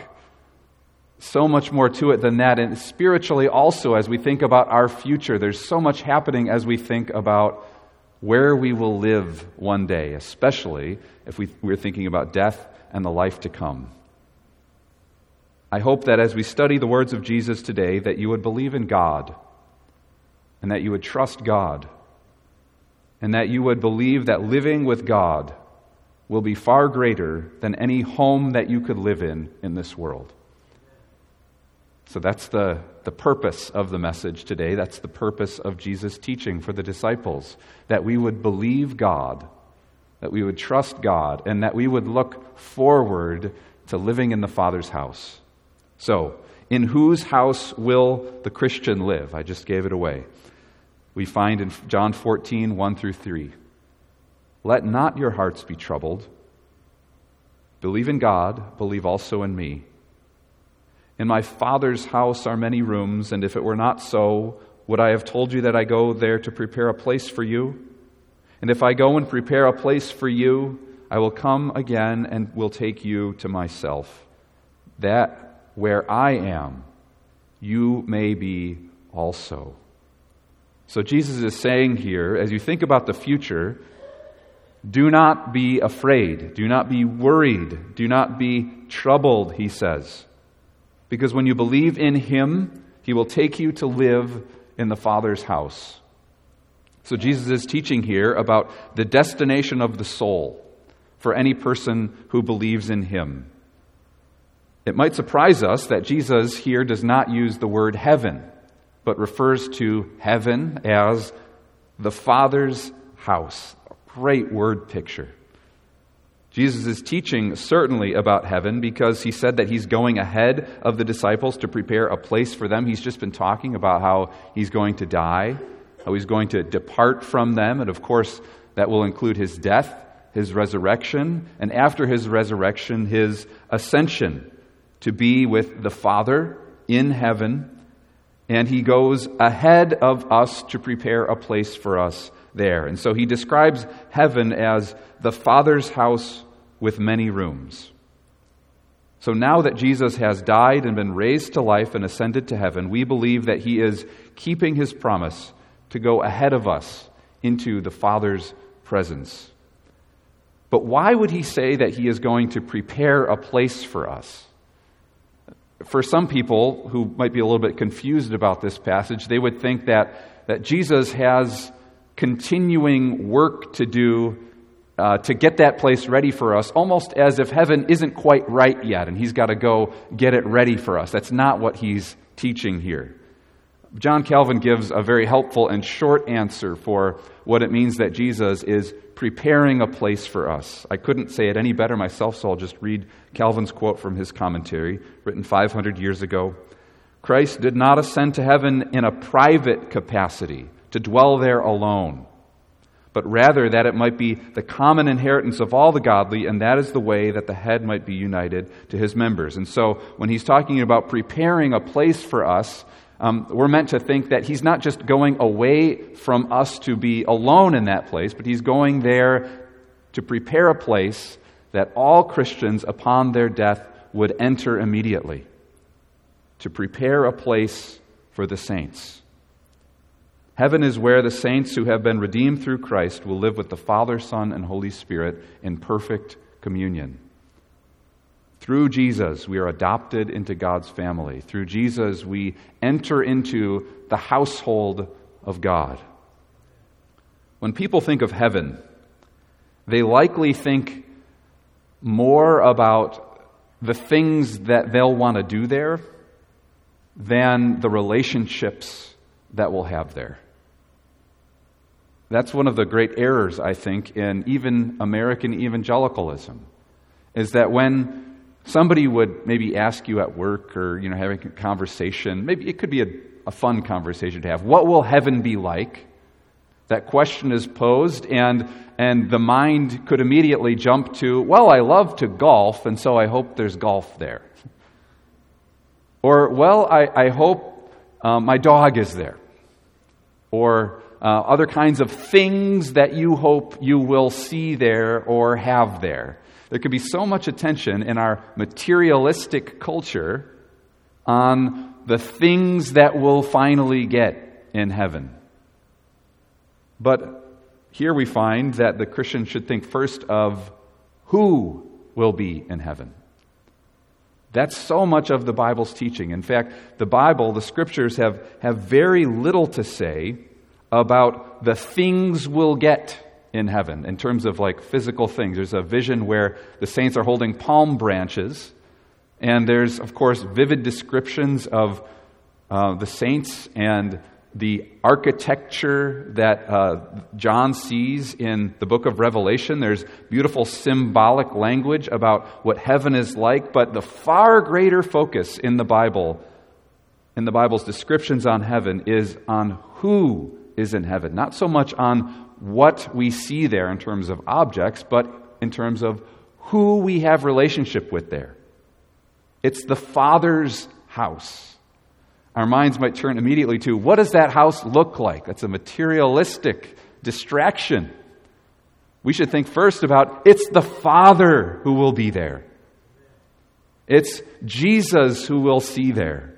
So 1.17 1.47
much 1.47 1.71
more 1.71 1.89
to 1.89 2.11
it 2.11 2.21
than 2.21 2.37
that. 2.37 2.59
And 2.59 2.77
spiritually, 2.77 3.47
also, 3.47 3.95
as 3.95 4.07
we 4.07 4.19
think 4.19 4.43
about 4.43 4.67
our 4.67 4.87
future, 4.87 5.39
there's 5.39 5.67
so 5.67 5.81
much 5.81 6.03
happening 6.03 6.49
as 6.49 6.65
we 6.65 6.77
think 6.77 7.09
about 7.09 7.65
where 8.21 8.55
we 8.55 8.71
will 8.71 8.99
live 8.99 9.45
one 9.57 9.87
day, 9.87 10.13
especially 10.13 10.99
if 11.25 11.37
we, 11.37 11.49
we're 11.61 11.75
thinking 11.75 12.07
about 12.07 12.31
death 12.31 12.67
and 12.93 13.03
the 13.03 13.11
life 13.11 13.41
to 13.41 13.49
come. 13.49 13.91
I 15.71 15.79
hope 15.79 16.05
that 16.05 16.19
as 16.19 16.35
we 16.35 16.43
study 16.43 16.77
the 16.77 16.87
words 16.87 17.13
of 17.13 17.23
Jesus 17.23 17.61
today, 17.61 17.99
that 17.99 18.17
you 18.17 18.29
would 18.29 18.41
believe 18.41 18.75
in 18.75 18.87
God 18.87 19.33
and 20.61 20.71
that 20.71 20.81
you 20.81 20.91
would 20.91 21.03
trust 21.03 21.43
God 21.43 21.87
and 23.21 23.33
that 23.33 23.49
you 23.49 23.63
would 23.63 23.79
believe 23.79 24.27
that 24.27 24.41
living 24.41 24.85
with 24.85 25.05
God 25.05 25.53
will 26.27 26.41
be 26.41 26.55
far 26.55 26.87
greater 26.87 27.51
than 27.59 27.75
any 27.75 28.01
home 28.01 28.51
that 28.51 28.69
you 28.69 28.81
could 28.81 28.97
live 28.97 29.21
in 29.21 29.49
in 29.61 29.75
this 29.75 29.97
world. 29.97 30.33
So 32.11 32.19
that's 32.19 32.49
the, 32.49 32.79
the 33.05 33.11
purpose 33.11 33.69
of 33.69 33.89
the 33.89 33.97
message 33.97 34.43
today. 34.43 34.75
That's 34.75 34.99
the 34.99 35.07
purpose 35.07 35.59
of 35.59 35.77
Jesus' 35.77 36.17
teaching 36.17 36.59
for 36.59 36.73
the 36.73 36.83
disciples 36.83 37.55
that 37.87 38.03
we 38.03 38.17
would 38.17 38.41
believe 38.41 38.97
God, 38.97 39.47
that 40.19 40.29
we 40.29 40.43
would 40.43 40.57
trust 40.57 41.01
God, 41.01 41.41
and 41.45 41.63
that 41.63 41.73
we 41.73 41.87
would 41.87 42.09
look 42.09 42.57
forward 42.57 43.55
to 43.87 43.97
living 43.97 44.33
in 44.33 44.41
the 44.41 44.49
Father's 44.49 44.89
house. 44.89 45.39
So, 45.99 46.35
in 46.69 46.83
whose 46.83 47.23
house 47.23 47.77
will 47.77 48.29
the 48.43 48.49
Christian 48.49 49.07
live? 49.07 49.33
I 49.33 49.43
just 49.43 49.65
gave 49.65 49.85
it 49.85 49.93
away. 49.93 50.25
We 51.15 51.23
find 51.23 51.61
in 51.61 51.71
John 51.87 52.11
14, 52.11 52.75
1 52.75 52.95
through 52.97 53.13
3. 53.13 53.53
Let 54.65 54.83
not 54.83 55.17
your 55.17 55.31
hearts 55.31 55.63
be 55.63 55.77
troubled. 55.77 56.27
Believe 57.79 58.09
in 58.09 58.19
God, 58.19 58.77
believe 58.77 59.05
also 59.05 59.43
in 59.43 59.55
me. 59.55 59.83
In 61.21 61.27
my 61.27 61.43
Father's 61.43 62.03
house 62.03 62.47
are 62.47 62.57
many 62.57 62.81
rooms, 62.81 63.31
and 63.31 63.43
if 63.43 63.55
it 63.55 63.63
were 63.63 63.75
not 63.75 64.01
so, 64.01 64.59
would 64.87 64.99
I 64.99 65.09
have 65.09 65.23
told 65.23 65.53
you 65.53 65.61
that 65.61 65.75
I 65.75 65.83
go 65.83 66.13
there 66.13 66.39
to 66.39 66.51
prepare 66.51 66.89
a 66.89 66.95
place 66.95 67.29
for 67.29 67.43
you? 67.43 67.79
And 68.59 68.71
if 68.71 68.81
I 68.81 68.93
go 68.93 69.17
and 69.17 69.29
prepare 69.29 69.67
a 69.67 69.79
place 69.79 70.09
for 70.09 70.27
you, 70.27 70.79
I 71.11 71.19
will 71.19 71.29
come 71.29 71.73
again 71.75 72.25
and 72.25 72.51
will 72.55 72.71
take 72.71 73.05
you 73.05 73.33
to 73.33 73.47
myself, 73.47 74.25
that 74.97 75.61
where 75.75 76.09
I 76.09 76.37
am, 76.37 76.85
you 77.59 78.03
may 78.07 78.33
be 78.33 78.79
also. 79.13 79.75
So 80.87 81.03
Jesus 81.03 81.43
is 81.43 81.55
saying 81.55 81.97
here, 81.97 82.35
as 82.35 82.51
you 82.51 82.57
think 82.57 82.81
about 82.81 83.05
the 83.05 83.13
future, 83.13 83.79
do 84.89 85.11
not 85.11 85.53
be 85.53 85.81
afraid, 85.81 86.55
do 86.55 86.67
not 86.67 86.89
be 86.89 87.05
worried, 87.05 87.93
do 87.93 88.07
not 88.07 88.39
be 88.39 88.71
troubled, 88.89 89.53
he 89.53 89.69
says. 89.69 90.25
Because 91.11 91.33
when 91.33 91.45
you 91.45 91.55
believe 91.55 91.99
in 91.99 92.15
Him, 92.15 92.85
He 93.01 93.11
will 93.11 93.25
take 93.25 93.59
you 93.59 93.73
to 93.73 93.85
live 93.85 94.47
in 94.77 94.87
the 94.87 94.95
Father's 94.95 95.43
house. 95.43 95.99
So 97.03 97.17
Jesus 97.17 97.49
is 97.49 97.65
teaching 97.65 98.01
here 98.01 98.33
about 98.33 98.71
the 98.95 99.03
destination 99.03 99.81
of 99.81 99.97
the 99.97 100.05
soul 100.05 100.65
for 101.17 101.33
any 101.33 101.53
person 101.53 102.17
who 102.29 102.41
believes 102.41 102.89
in 102.89 103.03
Him. 103.03 103.51
It 104.85 104.95
might 104.95 105.13
surprise 105.13 105.63
us 105.63 105.87
that 105.87 106.05
Jesus 106.05 106.55
here 106.55 106.85
does 106.85 107.03
not 107.03 107.29
use 107.29 107.57
the 107.57 107.67
word 107.67 107.97
heaven, 107.97 108.49
but 109.03 109.19
refers 109.19 109.67
to 109.79 110.09
heaven 110.17 110.79
as 110.85 111.33
the 111.99 112.09
Father's 112.09 112.89
house. 113.17 113.75
A 113.91 113.95
great 114.13 114.49
word 114.49 114.87
picture. 114.87 115.27
Jesus 116.51 116.85
is 116.85 117.01
teaching 117.01 117.55
certainly 117.55 118.13
about 118.13 118.45
heaven 118.45 118.81
because 118.81 119.23
he 119.23 119.31
said 119.31 119.57
that 119.57 119.69
he's 119.69 119.85
going 119.85 120.17
ahead 120.17 120.69
of 120.81 120.97
the 120.97 121.05
disciples 121.05 121.57
to 121.57 121.69
prepare 121.69 122.07
a 122.07 122.17
place 122.17 122.53
for 122.53 122.67
them. 122.67 122.85
He's 122.85 122.99
just 122.99 123.21
been 123.21 123.31
talking 123.31 123.73
about 123.73 124.01
how 124.01 124.33
he's 124.53 124.69
going 124.69 124.95
to 124.95 125.05
die, 125.05 125.57
how 126.05 126.13
he's 126.13 126.25
going 126.25 126.49
to 126.49 126.61
depart 126.61 127.23
from 127.23 127.53
them, 127.53 127.79
and 127.79 127.89
of 127.89 128.01
course, 128.01 128.41
that 128.75 128.89
will 128.89 129.05
include 129.05 129.37
his 129.37 129.57
death, 129.57 129.95
his 130.33 130.53
resurrection, 130.53 131.47
and 131.57 131.71
after 131.71 132.05
his 132.05 132.27
resurrection, 132.27 133.05
his 133.05 133.47
ascension 133.69 134.51
to 135.01 135.13
be 135.13 135.45
with 135.45 135.81
the 135.81 135.89
Father 135.89 136.57
in 136.87 137.11
heaven. 137.11 137.79
And 138.49 138.67
he 138.67 138.81
goes 138.81 139.29
ahead 139.39 139.93
of 139.93 140.29
us 140.29 140.63
to 140.63 140.79
prepare 140.79 141.23
a 141.23 141.37
place 141.37 141.77
for 141.77 141.97
us 141.97 142.29
there. 142.53 142.85
And 142.85 142.99
so 142.99 143.13
he 143.13 143.25
describes 143.25 143.85
heaven 144.09 144.53
as 144.53 144.95
the 145.21 145.31
Father's 145.31 145.89
house 145.89 146.43
with 146.79 146.99
many 146.99 147.29
rooms. 147.29 147.91
So 149.19 149.33
now 149.33 149.61
that 149.61 149.75
Jesus 149.75 150.17
has 150.17 150.41
died 150.41 150.85
and 150.85 150.95
been 150.95 151.13
raised 151.13 151.53
to 151.53 151.61
life 151.61 151.93
and 151.93 152.03
ascended 152.03 152.47
to 152.47 152.57
heaven, 152.57 152.89
we 152.89 153.03
believe 153.03 153.45
that 153.45 153.59
he 153.59 153.79
is 153.79 154.05
keeping 154.35 154.75
his 154.75 154.93
promise 154.93 155.53
to 155.91 155.99
go 155.99 156.23
ahead 156.23 156.53
of 156.53 156.67
us 156.67 157.07
into 157.43 157.81
the 157.81 157.91
Father's 157.91 158.53
presence. 158.83 159.51
But 160.71 160.85
why 160.85 161.13
would 161.13 161.29
he 161.29 161.43
say 161.43 161.75
that 161.75 161.93
he 161.93 162.07
is 162.07 162.19
going 162.19 162.49
to 162.49 162.61
prepare 162.61 163.25
a 163.25 163.37
place 163.37 163.83
for 163.83 164.09
us? 164.09 164.45
For 165.85 166.01
some 166.01 166.27
people 166.27 166.87
who 166.89 167.05
might 167.05 167.33
be 167.33 167.41
a 167.41 167.45
little 167.45 167.59
bit 167.59 167.77
confused 167.77 168.33
about 168.33 168.61
this 168.61 168.79
passage, 168.79 169.27
they 169.27 169.39
would 169.39 169.61
think 169.61 169.85
that, 169.85 170.47
that 170.47 170.61
Jesus 170.63 171.11
has 171.11 171.71
continuing 172.21 173.29
work 173.29 173.73
to 173.73 173.83
do 173.83 174.37
uh, 174.99 175.17
to 175.17 175.33
get 175.33 175.57
that 175.57 175.79
place 175.79 176.07
ready 176.07 176.29
for 176.29 176.55
us, 176.55 176.69
almost 176.69 177.13
as 177.13 177.39
if 177.39 177.49
heaven 177.49 177.87
isn't 177.89 178.11
quite 178.11 178.47
right 178.47 178.85
yet 178.85 179.07
and 179.07 179.17
he's 179.17 179.33
got 179.33 179.47
to 179.47 179.55
go 179.55 179.91
get 180.15 180.35
it 180.35 180.45
ready 180.45 180.77
for 180.77 180.99
us. 180.99 181.09
That's 181.09 181.31
not 181.31 181.59
what 181.59 181.77
he's 181.77 182.15
teaching 182.35 182.79
here. 182.79 183.15
John 183.97 184.21
Calvin 184.23 184.59
gives 184.59 184.91
a 184.91 185.01
very 185.01 185.25
helpful 185.25 185.67
and 185.67 185.83
short 185.83 186.29
answer 186.29 186.75
for 186.75 187.19
what 187.43 187.63
it 187.63 187.71
means 187.71 187.97
that 187.97 188.13
Jesus 188.13 188.61
is 188.61 188.93
preparing 189.15 189.81
a 189.81 189.87
place 189.87 190.27
for 190.27 190.47
us. 190.47 190.85
I 190.91 190.97
couldn't 190.97 191.31
say 191.31 191.49
it 191.49 191.57
any 191.57 191.73
better 191.73 191.97
myself, 191.97 192.35
so 192.35 192.51
I'll 192.51 192.55
just 192.55 192.75
read 192.81 193.07
Calvin's 193.33 193.71
quote 193.71 193.99
from 193.99 194.15
his 194.15 194.31
commentary, 194.31 194.99
written 195.23 195.41
500 195.41 195.97
years 195.97 196.21
ago. 196.21 196.55
Christ 197.23 197.61
did 197.61 197.75
not 197.75 197.97
ascend 197.97 198.35
to 198.35 198.43
heaven 198.43 198.91
in 198.93 199.05
a 199.05 199.11
private 199.11 199.89
capacity 199.89 200.69
to 200.91 200.99
dwell 200.99 201.37
there 201.37 201.59
alone, 201.59 202.25
but 203.13 203.25
rather 203.29 203.69
that 203.69 203.85
it 203.85 203.95
might 203.95 204.17
be 204.17 204.35
the 204.35 204.61
common 204.61 205.07
inheritance 205.07 205.59
of 205.59 205.73
all 205.73 205.91
the 205.91 205.99
godly, 205.99 206.45
and 206.45 206.61
that 206.61 206.77
is 206.77 206.91
the 206.91 206.99
way 206.99 207.31
that 207.31 207.47
the 207.47 207.53
head 207.53 207.83
might 207.83 208.05
be 208.05 208.13
united 208.13 208.69
to 208.89 208.97
his 208.97 209.15
members. 209.15 209.57
And 209.57 209.67
so, 209.67 209.95
when 210.17 210.29
he's 210.29 210.43
talking 210.43 210.81
about 210.81 211.09
preparing 211.09 211.73
a 211.73 211.79
place 211.79 212.23
for 212.23 212.45
us, 212.45 212.85
um, 213.19 213.45
we're 213.49 213.67
meant 213.67 213.89
to 213.89 213.99
think 213.99 214.29
that 214.29 214.45
he's 214.45 214.63
not 214.63 214.81
just 214.81 215.05
going 215.05 215.37
away 215.39 216.15
from 216.15 216.51
us 216.51 216.79
to 216.79 216.95
be 216.95 217.23
alone 217.23 217.75
in 217.75 217.85
that 217.85 218.07
place, 218.07 218.33
but 218.33 218.47
he's 218.47 218.61
going 218.61 219.01
there 219.01 219.67
to 220.13 220.21
prepare 220.23 220.69
a 220.69 220.75
place 220.75 221.37
that 221.71 221.91
all 221.95 222.23
Christians, 222.23 222.83
upon 222.85 223.31
their 223.31 223.47
death, 223.47 223.85
would 224.11 224.35
enter 224.39 224.79
immediately. 224.79 225.45
To 226.59 226.69
prepare 226.69 227.25
a 227.25 227.31
place 227.31 227.99
for 228.31 228.45
the 228.45 228.57
saints. 228.57 229.20
Heaven 230.61 230.83
is 230.83 230.99
where 230.99 231.23
the 231.23 231.31
saints 231.31 231.73
who 231.73 231.85
have 231.85 232.03
been 232.03 232.19
redeemed 232.19 232.61
through 232.61 232.77
Christ 232.77 233.25
will 233.25 233.39
live 233.39 233.57
with 233.57 233.69
the 233.69 233.75
Father, 233.75 234.19
Son, 234.19 234.51
and 234.51 234.63
Holy 234.63 234.91
Spirit 234.91 235.43
in 235.63 235.77
perfect 235.77 236.37
communion. 236.61 237.17
Through 238.59 238.89
Jesus, 238.89 239.47
we 239.47 239.57
are 239.57 239.67
adopted 239.67 240.29
into 240.29 240.53
God's 240.53 240.87
family. 240.87 241.41
Through 241.41 241.65
Jesus, 241.65 242.23
we 242.23 242.53
enter 242.79 243.23
into 243.23 243.87
the 244.09 244.17
household 244.17 245.07
of 245.43 245.61
God. 245.61 245.99
When 247.57 247.73
people 247.73 247.99
think 247.99 248.21
of 248.21 248.31
heaven, 248.31 248.77
they 249.87 250.03
likely 250.03 250.53
think 250.53 251.07
more 252.03 252.59
about 252.59 253.47
the 253.81 253.95
things 253.95 254.59
that 254.59 254.91
they'll 254.91 255.15
want 255.15 255.37
to 255.37 255.43
do 255.43 255.65
there 255.65 256.01
than 257.15 257.79
the 257.79 257.89
relationships 257.89 259.11
that 259.55 259.73
we'll 259.73 259.85
have 259.85 260.13
there. 260.13 260.37
That's 262.31 262.53
one 262.53 262.67
of 262.67 262.75
the 262.75 262.85
great 262.85 263.11
errors, 263.17 263.59
I 263.59 263.73
think, 263.73 264.15
in 264.15 264.45
even 264.47 264.97
American 264.99 265.53
evangelicalism, 265.53 266.65
is 267.35 267.51
that 267.51 267.71
when 267.71 268.39
somebody 268.63 269.07
would 269.07 269.45
maybe 269.45 269.75
ask 269.75 270.07
you 270.07 270.21
at 270.21 270.37
work 270.37 270.75
or 270.77 270.97
you 270.97 271.09
know 271.09 271.17
having 271.17 271.45
a 271.45 271.49
conversation, 271.49 272.45
maybe 272.45 272.67
it 272.69 272.79
could 272.79 272.89
be 272.89 273.01
a, 273.01 273.07
a 273.45 273.51
fun 273.51 273.81
conversation 273.81 274.41
to 274.41 274.47
have. 274.47 274.63
What 274.63 274.87
will 274.87 275.03
heaven 275.03 275.41
be 275.41 275.57
like? 275.57 276.07
That 276.87 277.07
question 277.07 277.51
is 277.51 277.67
posed, 277.67 278.25
and 278.25 278.67
and 278.97 279.29
the 279.29 279.39
mind 279.39 280.05
could 280.07 280.21
immediately 280.21 280.75
jump 280.75 281.13
to, 281.15 281.41
well, 281.41 281.69
I 281.69 281.79
love 281.79 282.17
to 282.17 282.27
golf, 282.27 282.85
and 282.85 282.99
so 282.99 283.17
I 283.17 283.25
hope 283.25 283.55
there's 283.55 283.75
golf 283.75 284.19
there. 284.19 284.41
Or, 286.21 286.49
well, 286.49 286.85
I, 286.85 287.07
I 287.07 287.29
hope 287.29 287.91
um, 288.21 288.45
my 288.45 288.59
dog 288.59 288.99
is 288.99 289.15
there. 289.15 289.37
Or, 290.51 291.00
uh, 291.21 291.25
other 291.25 291.67
kinds 291.67 292.01
of 292.01 292.11
things 292.11 292.93
that 292.93 293.13
you 293.13 293.35
hope 293.35 293.77
you 293.81 293.99
will 293.99 294.29
see 294.29 294.75
there 294.75 295.23
or 295.23 295.55
have 295.55 296.01
there. 296.01 296.39
There 296.69 296.79
could 296.79 296.91
be 296.91 296.99
so 296.99 297.25
much 297.25 297.47
attention 297.47 298.01
in 298.01 298.17
our 298.17 298.43
materialistic 298.55 299.79
culture 299.79 300.49
on 301.25 301.93
the 302.07 302.17
things 302.17 302.93
that 302.93 303.15
we'll 303.15 303.43
finally 303.43 304.05
get 304.05 304.65
in 304.73 304.89
heaven. 304.89 305.35
But 306.99 307.45
here 307.91 308.13
we 308.13 308.25
find 308.25 308.73
that 308.75 308.97
the 308.97 309.05
Christian 309.05 309.45
should 309.45 309.67
think 309.67 309.85
first 309.85 310.23
of 310.23 310.71
who 311.25 311.87
will 312.15 312.33
be 312.33 312.65
in 312.67 312.79
heaven. 312.79 313.13
That's 314.53 314.75
so 314.75 315.05
much 315.05 315.29
of 315.29 315.45
the 315.45 315.53
Bible's 315.53 315.93
teaching. 315.93 316.31
In 316.31 316.41
fact, 316.41 316.73
the 316.97 317.05
Bible, 317.05 317.53
the 317.53 317.61
scriptures, 317.61 318.17
have, 318.17 318.41
have 318.59 318.79
very 318.79 319.25
little 319.25 319.67
to 319.67 319.83
say 319.83 320.37
about 320.91 321.63
the 321.63 321.75
things 321.75 322.47
we'll 322.47 322.75
get 322.75 323.17
in 323.53 323.67
heaven 323.67 324.05
in 324.05 324.17
terms 324.17 324.45
of 324.45 324.59
like 324.59 324.81
physical 324.81 325.27
things. 325.27 325.57
There's 325.57 325.73
a 325.73 325.81
vision 325.81 326.25
where 326.25 326.57
the 326.79 326.87
saints 326.87 327.17
are 327.17 327.23
holding 327.23 327.53
palm 327.53 327.97
branches, 327.97 328.73
and 329.39 329.67
there's, 329.67 329.99
of 329.99 330.13
course, 330.13 330.41
vivid 330.41 330.83
descriptions 330.83 331.67
of 331.67 332.03
uh, 332.69 332.95
the 332.95 333.05
saints 333.05 333.69
and 333.75 334.19
the 334.53 334.85
architecture 335.01 336.31
that 336.35 336.69
uh, 336.69 336.99
John 337.37 337.73
sees 337.73 338.33
in 338.33 338.75
the 338.79 338.85
book 338.85 339.05
of 339.05 339.19
Revelation. 339.19 339.79
There's 339.79 340.03
beautiful 340.29 340.65
symbolic 340.65 341.53
language 341.53 342.09
about 342.09 342.45
what 342.65 342.77
heaven 342.77 343.15
is 343.15 343.37
like, 343.37 343.71
but 343.71 343.93
the 343.93 344.01
far 344.01 344.59
greater 344.61 345.03
focus 345.03 345.57
in 345.57 345.77
the 345.77 345.85
Bible, 345.85 346.41
in 347.37 347.45
the 347.45 347.51
Bible's 347.51 347.85
descriptions 347.85 348.45
on 348.45 348.61
heaven, 348.61 349.03
is 349.05 349.37
on 349.47 349.79
who 349.95 350.57
is 350.81 350.93
in 350.93 351.03
heaven. 351.03 351.33
Not 351.35 351.53
so 351.53 351.67
much 351.67 351.93
on 351.93 352.49
what 352.59 353.15
we 353.15 353.31
see 353.31 353.67
there 353.67 353.89
in 353.91 353.97
terms 353.97 354.29
of 354.29 354.41
objects, 354.47 355.03
but 355.07 355.27
in 355.61 355.71
terms 355.71 356.03
of 356.03 356.21
who 356.57 356.97
we 356.97 357.21
have 357.21 357.45
relationship 357.45 358.11
with 358.11 358.29
there. 358.29 358.55
It's 359.63 359.85
the 359.85 359.95
Father's 359.95 360.87
house. 361.07 361.75
Our 362.55 362.65
minds 362.65 362.99
might 362.99 363.15
turn 363.15 363.37
immediately 363.37 363.79
to 363.79 363.95
what 363.95 364.17
does 364.17 364.31
that 364.31 364.51
house 364.51 364.83
look 364.83 365.19
like? 365.19 365.45
That's 365.45 365.63
a 365.63 365.67
materialistic 365.67 366.97
distraction. 367.23 368.11
We 369.23 369.33
should 369.33 369.51
think 369.51 369.67
first 369.67 370.03
about 370.03 370.43
it's 370.45 370.67
the 370.69 370.81
Father 370.81 371.79
who 371.83 371.93
will 371.93 372.11
be 372.11 372.31
there. 372.31 372.65
It's 374.07 374.41
Jesus 374.65 375.47
who 375.47 375.61
will 375.61 375.79
see 375.79 376.11
there. 376.11 376.50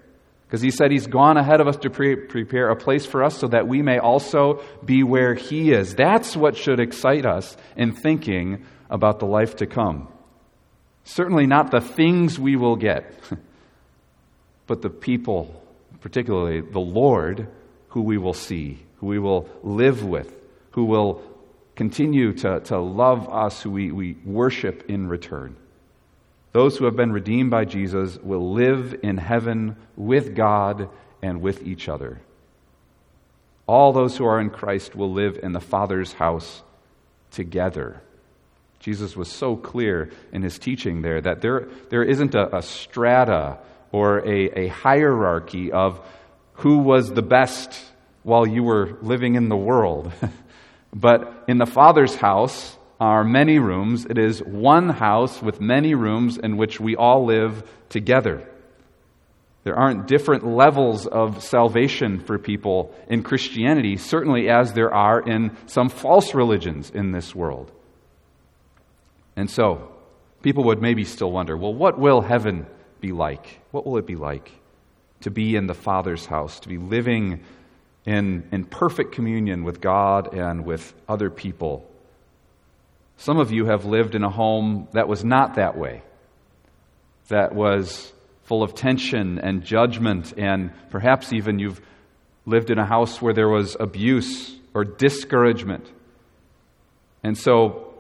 Because 0.54 0.62
he 0.62 0.70
said 0.70 0.92
he's 0.92 1.08
gone 1.08 1.38
ahead 1.38 1.62
of 1.62 1.68
us 1.68 1.78
to 1.78 1.90
pre- 1.90 2.16
prepare 2.16 2.70
a 2.70 2.76
place 2.76 3.08
for 3.08 3.24
us 3.24 3.40
so 3.40 3.48
that 3.48 3.68
we 3.68 3.82
may 3.82 3.98
also 3.98 4.64
be 4.86 5.02
where 5.02 5.34
he 5.34 5.72
is. 5.72 5.96
That's 5.96 6.38
what 6.38 6.56
should 6.56 6.80
excite 6.80 7.26
us 7.26 7.58
in 7.76 7.92
thinking 7.92 8.64
about 8.88 9.18
the 9.18 9.26
life 9.26 9.56
to 9.56 9.66
come. 9.66 10.10
Certainly 11.06 11.48
not 11.48 11.72
the 11.72 11.82
things 11.82 12.38
we 12.38 12.56
will 12.56 12.76
get, 12.76 13.16
but 14.68 14.84
the 14.84 14.92
people, 14.92 15.60
particularly 16.02 16.62
the 16.62 16.80
Lord, 16.80 17.48
who 17.88 18.04
we 18.04 18.20
will 18.20 18.36
see, 18.36 18.86
who 18.98 19.08
we 19.08 19.18
will 19.18 19.50
live 19.64 20.06
with, 20.06 20.40
who 20.74 20.86
will 20.86 21.24
continue 21.76 22.32
to, 22.32 22.60
to 22.60 22.78
love 22.78 23.28
us, 23.28 23.64
who 23.64 23.72
we, 23.72 23.92
we 23.92 24.18
worship 24.24 24.88
in 24.88 25.08
return. 25.08 25.56
Those 26.54 26.78
who 26.78 26.86
have 26.86 26.96
been 26.96 27.12
redeemed 27.12 27.50
by 27.52 27.66
Jesus 27.66 28.18
will 28.18 28.54
live 28.54 28.96
in 29.04 29.18
heaven 29.18 29.76
with 29.96 30.36
God 30.36 30.88
and 31.22 31.42
with 31.42 31.64
each 31.64 31.90
other. 31.90 32.22
All 33.66 33.92
those 33.92 34.16
who 34.16 34.26
are 34.26 34.40
in 34.40 34.52
Christ 34.52 34.96
will 34.96 35.12
live 35.12 35.40
in 35.42 35.54
the 35.54 35.60
Father's 35.60 36.14
house 36.14 36.62
together. 37.32 38.02
Jesus 38.80 39.16
was 39.16 39.32
so 39.32 39.56
clear 39.56 40.12
in 40.32 40.44
his 40.44 40.60
teaching 40.60 41.02
there 41.02 41.22
that 41.22 41.42
there, 41.42 41.70
there 41.90 42.04
isn't 42.04 42.36
a, 42.36 42.58
a 42.58 42.62
strata 42.62 43.58
or 43.92 44.20
a, 44.20 44.66
a 44.66 44.68
hierarchy 44.68 45.72
of 45.72 46.06
who 46.56 46.80
was 46.80 47.14
the 47.14 47.22
best 47.22 47.74
while 48.22 48.46
you 48.46 48.62
were 48.62 48.98
living 49.02 49.36
in 49.36 49.50
the 49.50 49.58
world. 49.58 50.12
but 50.94 51.46
in 51.48 51.58
the 51.58 51.66
Father's 51.66 52.16
house, 52.16 52.78
are 53.04 53.26
many 53.26 53.60
rooms. 53.60 54.06
It 54.06 54.18
is 54.18 54.42
one 54.42 54.88
house 54.88 55.42
with 55.42 55.60
many 55.60 55.94
rooms 55.94 56.38
in 56.38 56.56
which 56.56 56.80
we 56.80 56.96
all 56.96 57.26
live 57.26 57.62
together. 57.90 58.48
There 59.66 59.76
aren't 59.76 60.08
different 60.08 60.48
levels 60.48 61.06
of 61.06 61.44
salvation 61.44 62.22
for 62.22 62.40
people 62.40 62.96
in 63.10 63.22
Christianity, 63.22 63.98
certainly 63.98 64.50
as 64.50 64.72
there 64.72 64.94
are 64.94 65.20
in 65.20 65.52
some 65.66 65.90
false 65.90 66.34
religions 66.34 66.92
in 66.92 67.12
this 67.12 67.36
world. 67.36 67.74
And 69.36 69.52
so, 69.52 69.92
people 70.42 70.64
would 70.64 70.82
maybe 70.82 71.04
still 71.04 71.32
wonder 71.32 71.58
well, 71.58 71.74
what 71.74 72.00
will 72.00 72.22
heaven 72.22 72.66
be 73.02 73.12
like? 73.12 73.60
What 73.72 73.86
will 73.86 73.98
it 73.98 74.08
be 74.08 74.16
like 74.16 74.50
to 75.24 75.30
be 75.30 75.58
in 75.58 75.68
the 75.68 75.74
Father's 75.74 76.26
house, 76.26 76.62
to 76.62 76.70
be 76.70 76.78
living 76.78 77.42
in, 78.06 78.48
in 78.54 78.64
perfect 78.64 79.12
communion 79.12 79.66
with 79.66 79.82
God 79.82 80.34
and 80.34 80.64
with 80.64 80.94
other 81.10 81.30
people 81.30 81.90
some 83.18 83.40
of 83.40 83.52
you 83.52 83.66
have 83.66 83.86
lived 83.86 84.16
in 84.16 84.24
a 84.24 84.30
home 84.30 84.88
that 84.94 85.08
was 85.08 85.24
not 85.24 85.56
that 85.56 85.78
way, 85.78 86.02
that 87.30 87.54
was 87.54 88.12
full 88.44 88.64
of 88.64 88.76
tension 88.76 89.40
and 89.40 89.64
judgment, 89.64 90.34
and 90.38 90.72
perhaps 90.90 91.32
even 91.32 91.60
you've 91.60 91.82
lived 92.46 92.70
in 92.70 92.78
a 92.78 92.86
house 92.86 93.22
where 93.22 93.34
there 93.34 93.48
was 93.48 93.78
abuse 93.80 94.56
or 94.74 94.84
discouragement. 94.84 95.90
And 97.24 97.38
so 97.38 97.94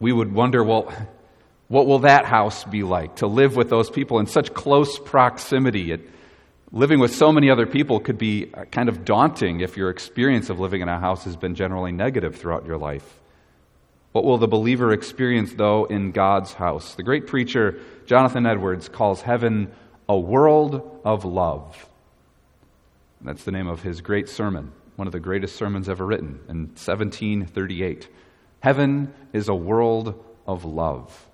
we 0.00 0.12
would 0.12 0.32
wonder 0.32 0.64
well, 0.64 0.92
what 1.68 1.86
will 1.86 2.00
that 2.00 2.24
house 2.24 2.64
be 2.64 2.82
like 2.82 3.16
to 3.16 3.26
live 3.26 3.56
with 3.56 3.68
those 3.68 3.90
people 3.90 4.18
in 4.20 4.26
such 4.26 4.54
close 4.54 4.98
proximity? 4.98 5.92
It, 5.92 6.08
living 6.72 6.98
with 6.98 7.14
so 7.14 7.30
many 7.30 7.50
other 7.50 7.66
people 7.66 8.00
could 8.00 8.16
be 8.18 8.50
kind 8.70 8.88
of 8.88 9.04
daunting 9.04 9.60
if 9.60 9.76
your 9.76 9.90
experience 9.90 10.48
of 10.48 10.58
living 10.58 10.80
in 10.80 10.88
a 10.88 10.98
house 10.98 11.24
has 11.24 11.36
been 11.36 11.54
generally 11.54 11.92
negative 11.92 12.36
throughout 12.36 12.64
your 12.64 12.78
life. 12.78 13.20
What 14.12 14.24
will 14.24 14.38
the 14.38 14.48
believer 14.48 14.92
experience, 14.92 15.52
though, 15.54 15.84
in 15.84 16.12
God's 16.12 16.54
house? 16.54 16.94
The 16.94 17.02
great 17.02 17.26
preacher 17.26 17.78
Jonathan 18.06 18.46
Edwards 18.46 18.88
calls 18.88 19.22
heaven 19.22 19.70
a 20.08 20.18
world 20.18 21.00
of 21.04 21.24
love. 21.24 21.88
That's 23.20 23.44
the 23.44 23.52
name 23.52 23.68
of 23.68 23.82
his 23.82 24.00
great 24.00 24.28
sermon 24.28 24.72
one 24.96 25.06
of 25.06 25.12
the 25.12 25.20
greatest 25.20 25.54
sermons 25.54 25.88
ever 25.88 26.04
written 26.04 26.40
in 26.48 26.58
1738. 26.74 28.08
Heaven 28.58 29.14
is 29.32 29.48
a 29.48 29.54
world 29.54 30.20
of 30.44 30.64
love 30.64 31.28